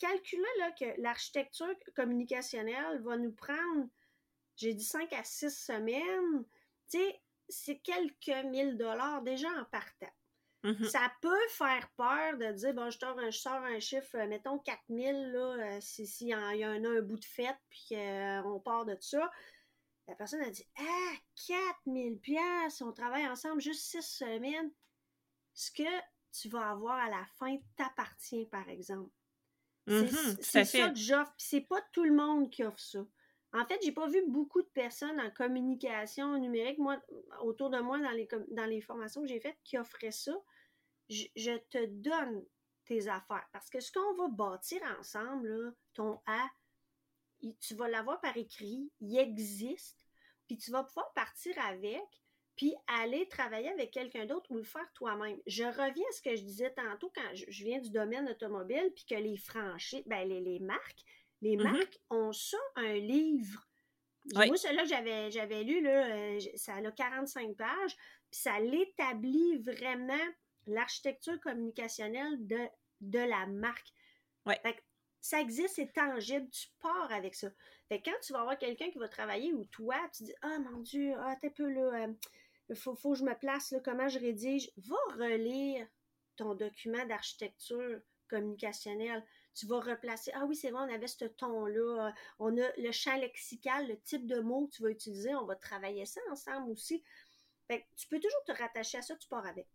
[0.02, 3.88] calculez là, que l'architecture communicationnelle va nous prendre,
[4.56, 6.44] j'ai dit 5 à 6 semaines,
[6.90, 10.12] tu sais, c'est quelques mille dollars déjà en partant.
[10.64, 10.88] Mm-hmm.
[10.88, 14.26] Ça peut faire peur de dire, bon, je sors un, je sors un chiffre, euh,
[14.26, 18.60] mettons 4000, là, euh, s'il si y, a un, un, bout de fête, puis qu'on
[18.60, 19.30] part de ça.
[20.08, 21.14] La personne a dit, ah,
[21.46, 24.72] 4000 pièces, on travaille ensemble juste 6 semaines.
[25.54, 25.88] Ce que
[26.32, 29.10] tu vas avoir à la fin t'appartient, par exemple.
[29.86, 31.32] C'est ça que j'offre.
[31.36, 33.04] Puis c'est pas tout le monde qui offre ça.
[33.54, 36.98] En fait, j'ai pas vu beaucoup de personnes en communication numérique, moi,
[37.42, 40.32] autour de moi, dans les, dans les formations que j'ai faites, qui offraient ça.
[41.10, 42.42] Je, te donne
[42.86, 43.46] tes affaires.
[43.52, 46.48] Parce que ce qu'on va bâtir ensemble, ton A,
[47.60, 50.06] tu vas l'avoir par écrit, il existe,
[50.46, 52.21] puis tu vas pouvoir partir avec,
[52.56, 55.38] puis aller travailler avec quelqu'un d'autre ou le faire toi-même.
[55.46, 59.04] Je reviens à ce que je disais tantôt quand je, viens du domaine automobile, puis
[59.08, 61.04] que les franchises, ben les, marques,
[61.40, 61.62] les mm-hmm.
[61.62, 63.66] marques ont ça, un livre.
[64.34, 67.96] Moi, celui-là que j'avais, j'avais lu, là, euh, ça a 45 pages,
[68.30, 70.14] puis ça l'établit vraiment
[70.66, 72.60] l'architecture communicationnelle de,
[73.00, 73.92] de la marque.
[75.20, 77.48] ça existe, c'est tangible, tu pars avec ça.
[77.88, 80.80] Fait quand tu vas avoir quelqu'un qui va travailler ou toi, tu dis Ah mon
[80.80, 82.12] Dieu, ah, t'es peu là, euh,
[82.74, 84.70] faut, faut, que je me place, là, comment je rédige.
[84.76, 85.86] Va relire
[86.36, 89.24] ton document d'architecture communicationnelle.
[89.54, 90.30] Tu vas replacer.
[90.34, 92.14] Ah oui, c'est vrai, on avait ce ton-là.
[92.38, 95.34] On a le champ lexical, le type de mots que tu vas utiliser.
[95.34, 97.02] On va travailler ça ensemble aussi.
[97.68, 99.66] Fait tu peux toujours te rattacher à ça, tu pars avec.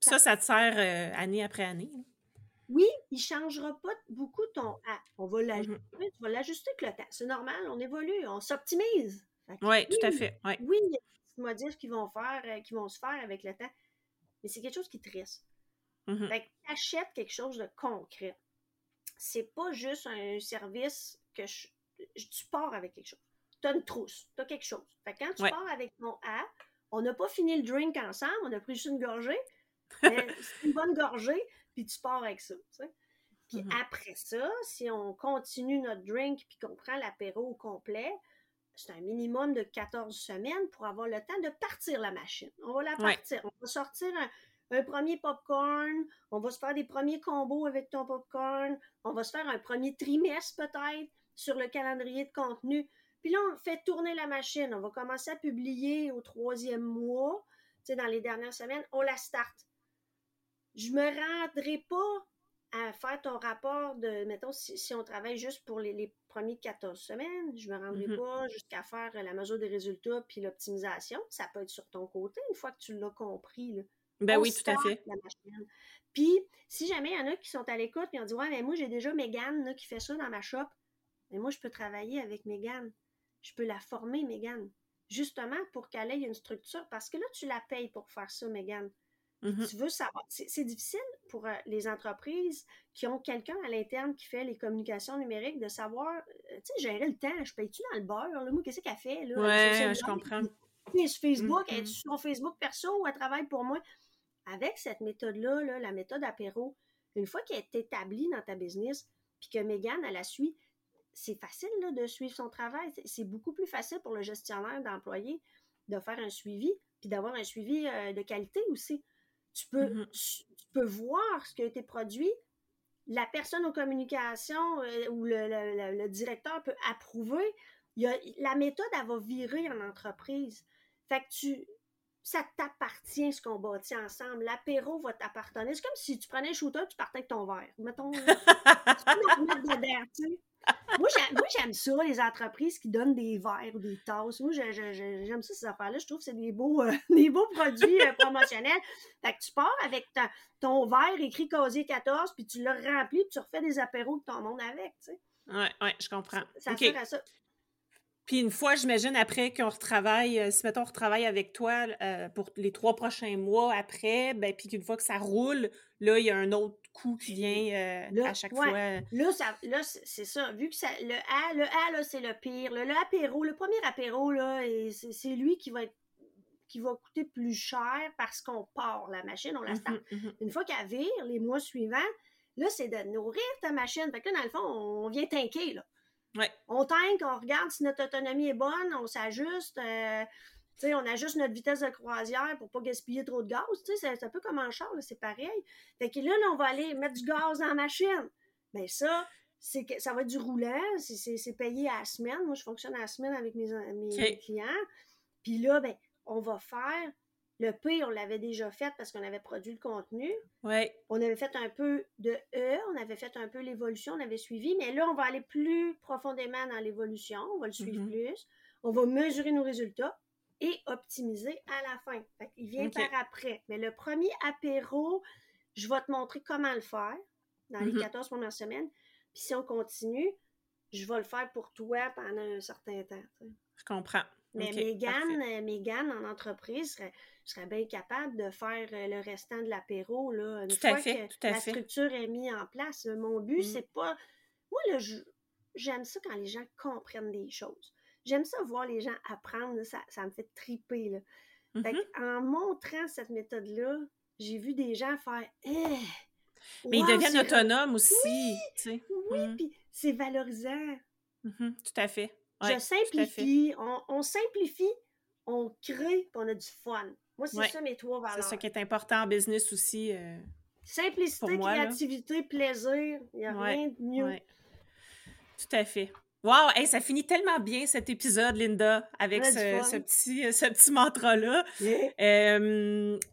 [0.00, 1.90] ça, ça te sert euh, année après année.
[2.68, 5.00] Oui, il ne changera pas beaucoup ton A.
[5.18, 5.80] On va l'ajuster.
[5.92, 6.10] Mm-hmm.
[6.12, 7.08] Tu vas l'ajuster avec le temps.
[7.10, 9.24] C'est normal, on évolue, on s'optimise.
[9.62, 10.40] Oui, tout à fait.
[10.60, 10.78] Oui,
[11.40, 13.70] modifs qui vont faire, euh, qui vont se faire avec le temps.
[14.42, 15.44] Mais c'est quelque chose qui te reste.
[16.06, 16.28] Mm-hmm.
[16.28, 18.36] Fait que tu achètes quelque chose de concret.
[19.16, 23.22] C'est pas juste un service que tu pars avec quelque chose.
[23.62, 24.86] Tu as une trousse, tu as quelque chose.
[25.04, 26.44] Fait que quand tu pars avec ton A,
[26.90, 29.38] on n'a pas fini le drink ensemble, on a pris juste une gorgée.
[30.02, 31.42] c'est une bonne gorgée,
[31.74, 32.54] puis tu pars avec ça.
[33.48, 33.80] Puis mm-hmm.
[33.80, 38.12] après ça, si on continue notre drink puis qu'on prend l'apéro au complet,
[38.76, 42.50] c'est un minimum de 14 semaines pour avoir le temps de partir la machine.
[42.62, 43.40] On va la partir.
[43.44, 44.08] On va sortir
[44.70, 46.06] un, premier popcorn.
[46.30, 48.78] On va se faire des premiers combos avec ton popcorn.
[49.04, 52.88] On va se faire un premier trimestre peut-être sur le calendrier de contenu.
[53.22, 54.74] Puis là, on fait tourner la machine.
[54.74, 57.44] On va commencer à publier au troisième mois.
[57.78, 59.66] Tu sais, dans les dernières semaines, on la start.
[60.74, 62.26] Je me rendrai pas
[62.72, 67.56] à faire ton rapport de, mettons, si, on travaille juste pour les, premiers 14 semaines,
[67.56, 68.16] je ne me rendrai mm-hmm.
[68.16, 71.18] pas jusqu'à faire la mesure des résultats puis l'optimisation.
[71.30, 73.82] Ça peut être sur ton côté une fois que tu l'as compris.
[74.20, 75.02] Ben oui, tout à fait.
[76.12, 76.38] Puis,
[76.68, 78.62] si jamais il y en a qui sont à l'écoute et on dit Ouais, mais
[78.62, 80.66] moi, j'ai déjà Megan qui fait ça dans ma shop.
[81.30, 82.92] Mais moi, je peux travailler avec Megan.
[83.42, 84.70] Je peux la former, Megan.
[85.08, 86.86] Justement pour qu'elle ait une structure.
[86.90, 88.48] Parce que là, tu la payes pour faire ça,
[89.42, 89.68] Mm-hmm.
[89.68, 90.24] Tu veux savoir.
[90.28, 92.64] C'est difficile pour euh, les entreprises
[92.94, 96.90] qui ont quelqu'un à l'interne qui fait les communications numériques de savoir, euh, tu sais,
[96.90, 97.44] gérer le temps.
[97.44, 98.44] Je paye-tu dans le beurre?
[98.44, 99.24] Là, moi, qu'est-ce qu'elle fait?
[99.26, 100.42] Là, ouais, je comprends.
[100.42, 103.78] Sur Facebook, elle est sur son Facebook perso ou elle travaille pour moi?
[104.46, 106.76] Avec cette méthode-là, là, la méthode apéro,
[107.16, 109.08] une fois qu'elle est établie dans ta business,
[109.40, 110.56] puis que Megan, elle la suit,
[111.12, 112.92] c'est facile là, de suivre son travail.
[113.04, 115.40] C'est beaucoup plus facile pour le gestionnaire d'employés
[115.88, 119.04] de faire un suivi, puis d'avoir un suivi euh, de qualité aussi.
[119.56, 120.10] Tu peux, mm-hmm.
[120.10, 122.30] tu, peux voir ce qui a été produit.
[123.06, 127.44] La personne aux communications euh, ou le, directeur peut approuver.
[127.96, 128.06] Il
[128.38, 130.66] la méthode, elle va virer en entreprise.
[131.08, 131.66] Fait que tu,
[132.22, 134.44] ça t'appartient ce qu'on bâtit ensemble.
[134.44, 135.74] L'apéro va t'appartenir.
[135.74, 137.72] C'est comme si tu prenais un shooter, tu partais avec ton verre.
[137.78, 140.38] Mettons, tu peux mettre dedans, tu sais
[140.98, 141.08] moi,
[141.56, 144.40] j'aime ça, les entreprises qui donnent des verres ou des tasses.
[144.40, 145.98] Moi, j'aime ça, ces affaires-là.
[145.98, 148.80] Je trouve que c'est des beaux, euh, des beaux produits euh, promotionnels.
[149.24, 150.06] Fait que tu pars avec
[150.60, 154.26] ton verre écrit Casier 14, puis tu le remplis, puis tu refais des apéros avec
[154.26, 155.20] ton monde avec, tu sais.
[155.48, 156.42] Oui, oui, je comprends.
[156.58, 157.20] Ça, sert à ça.
[158.26, 161.86] Puis une fois, j'imagine, après qu'on retravaille, euh, si mettons on retravaille avec toi
[162.34, 165.70] pour les trois prochains mois après, ben, puis qu'une fois que ça roule,
[166.00, 168.66] là, il y a un autre coup qui vient euh, à chaque fois.
[168.70, 170.52] Là, ça, là c'est ça.
[170.52, 172.72] Vu que ça, le A, le A, là, c'est le pire.
[172.72, 175.94] Le, apéro, le premier apéro, là, c'est lui qui va être
[176.68, 180.50] qui va coûter plus cher parce qu'on part la machine, on la mmh mmh Une
[180.50, 181.98] fois qu'elle vire, les mois suivants,
[182.56, 184.10] là, c'est de nourrir ta machine.
[184.10, 185.86] Fait que là, dans le fond, on vient tanker, là.
[186.36, 186.50] Ouais.
[186.68, 189.78] On tank, on regarde si notre autonomie est bonne, on s'ajuste.
[189.78, 190.24] Euh,
[190.84, 193.62] on ajuste notre vitesse de croisière pour pas gaspiller trop de gaz.
[193.98, 195.48] C'est un peu comme en char, c'est pareil.
[195.98, 198.28] Fait que là, on va aller mettre du gaz dans la machine.
[198.74, 199.26] Mais ça,
[199.58, 202.44] c'est que ça va être du roulant, c'est payé à la semaine.
[202.44, 204.66] Moi, je fonctionne à la semaine avec mes, mes clients.
[205.42, 205.94] Puis là, ben,
[206.26, 207.12] on va faire
[207.58, 210.30] le P, on l'avait déjà fait parce qu'on avait produit le contenu.
[210.62, 210.94] Ouais.
[211.08, 214.36] On avait fait un peu de E, on avait fait un peu l'évolution, on avait
[214.36, 218.10] suivi, mais là, on va aller plus profondément dans l'évolution, on va le suivre mm-hmm.
[218.10, 218.46] plus,
[218.82, 220.18] on va mesurer nos résultats,
[220.60, 222.22] et optimiser à la fin.
[222.56, 223.62] Il vient par après.
[223.68, 225.22] Mais le premier apéro,
[225.74, 227.16] je vais te montrer comment le faire
[227.70, 228.28] dans les 14 mm-hmm.
[228.30, 228.88] premières semaines.
[229.34, 230.30] Puis si on continue,
[230.92, 233.22] je vais le faire pour toi pendant un certain temps.
[233.40, 234.22] Je comprends.
[234.54, 237.12] Mais Mégane, en entreprise, serait,
[237.54, 240.32] serais bien capable de faire euh, le restant de l'apéro.
[240.32, 243.06] Une tout fois à fait, que la structure est mise en place.
[243.06, 243.62] Mon but, mm.
[243.62, 244.16] c'est pas.
[244.70, 244.98] Moi, là,
[245.74, 247.92] j'aime ça quand les gens comprennent des choses
[248.26, 251.08] j'aime ça voir les gens apprendre, ça, ça me fait triper.
[251.08, 251.18] Là.
[251.74, 252.22] Mm-hmm.
[252.22, 253.98] en montrant cette méthode-là,
[254.38, 255.70] j'ai vu des gens faire eh,
[256.88, 258.14] Mais ils deviennent autonomes aussi.
[258.24, 259.02] Oui, tu sais.
[259.30, 259.56] oui mm.
[259.56, 260.98] puis c'est valorisant.
[261.44, 262.36] Tout à fait.
[262.62, 263.74] Je simplifie,
[264.08, 264.90] on, simplifie,
[265.46, 267.14] on crée, puis on a du fun.
[267.38, 268.36] Moi, c'est ça mes trois valeurs.
[268.36, 270.12] C'est ça qui est important en business aussi.
[270.12, 270.38] Euh,
[270.84, 273.20] Simplicité, créativité, plaisir.
[273.34, 274.38] Il n'y a rien de mieux.
[275.58, 276.12] Tout à fait.
[276.44, 281.64] Wow, ça finit tellement bien cet épisode, Linda, avec ce, petit, ce petit mantra-là.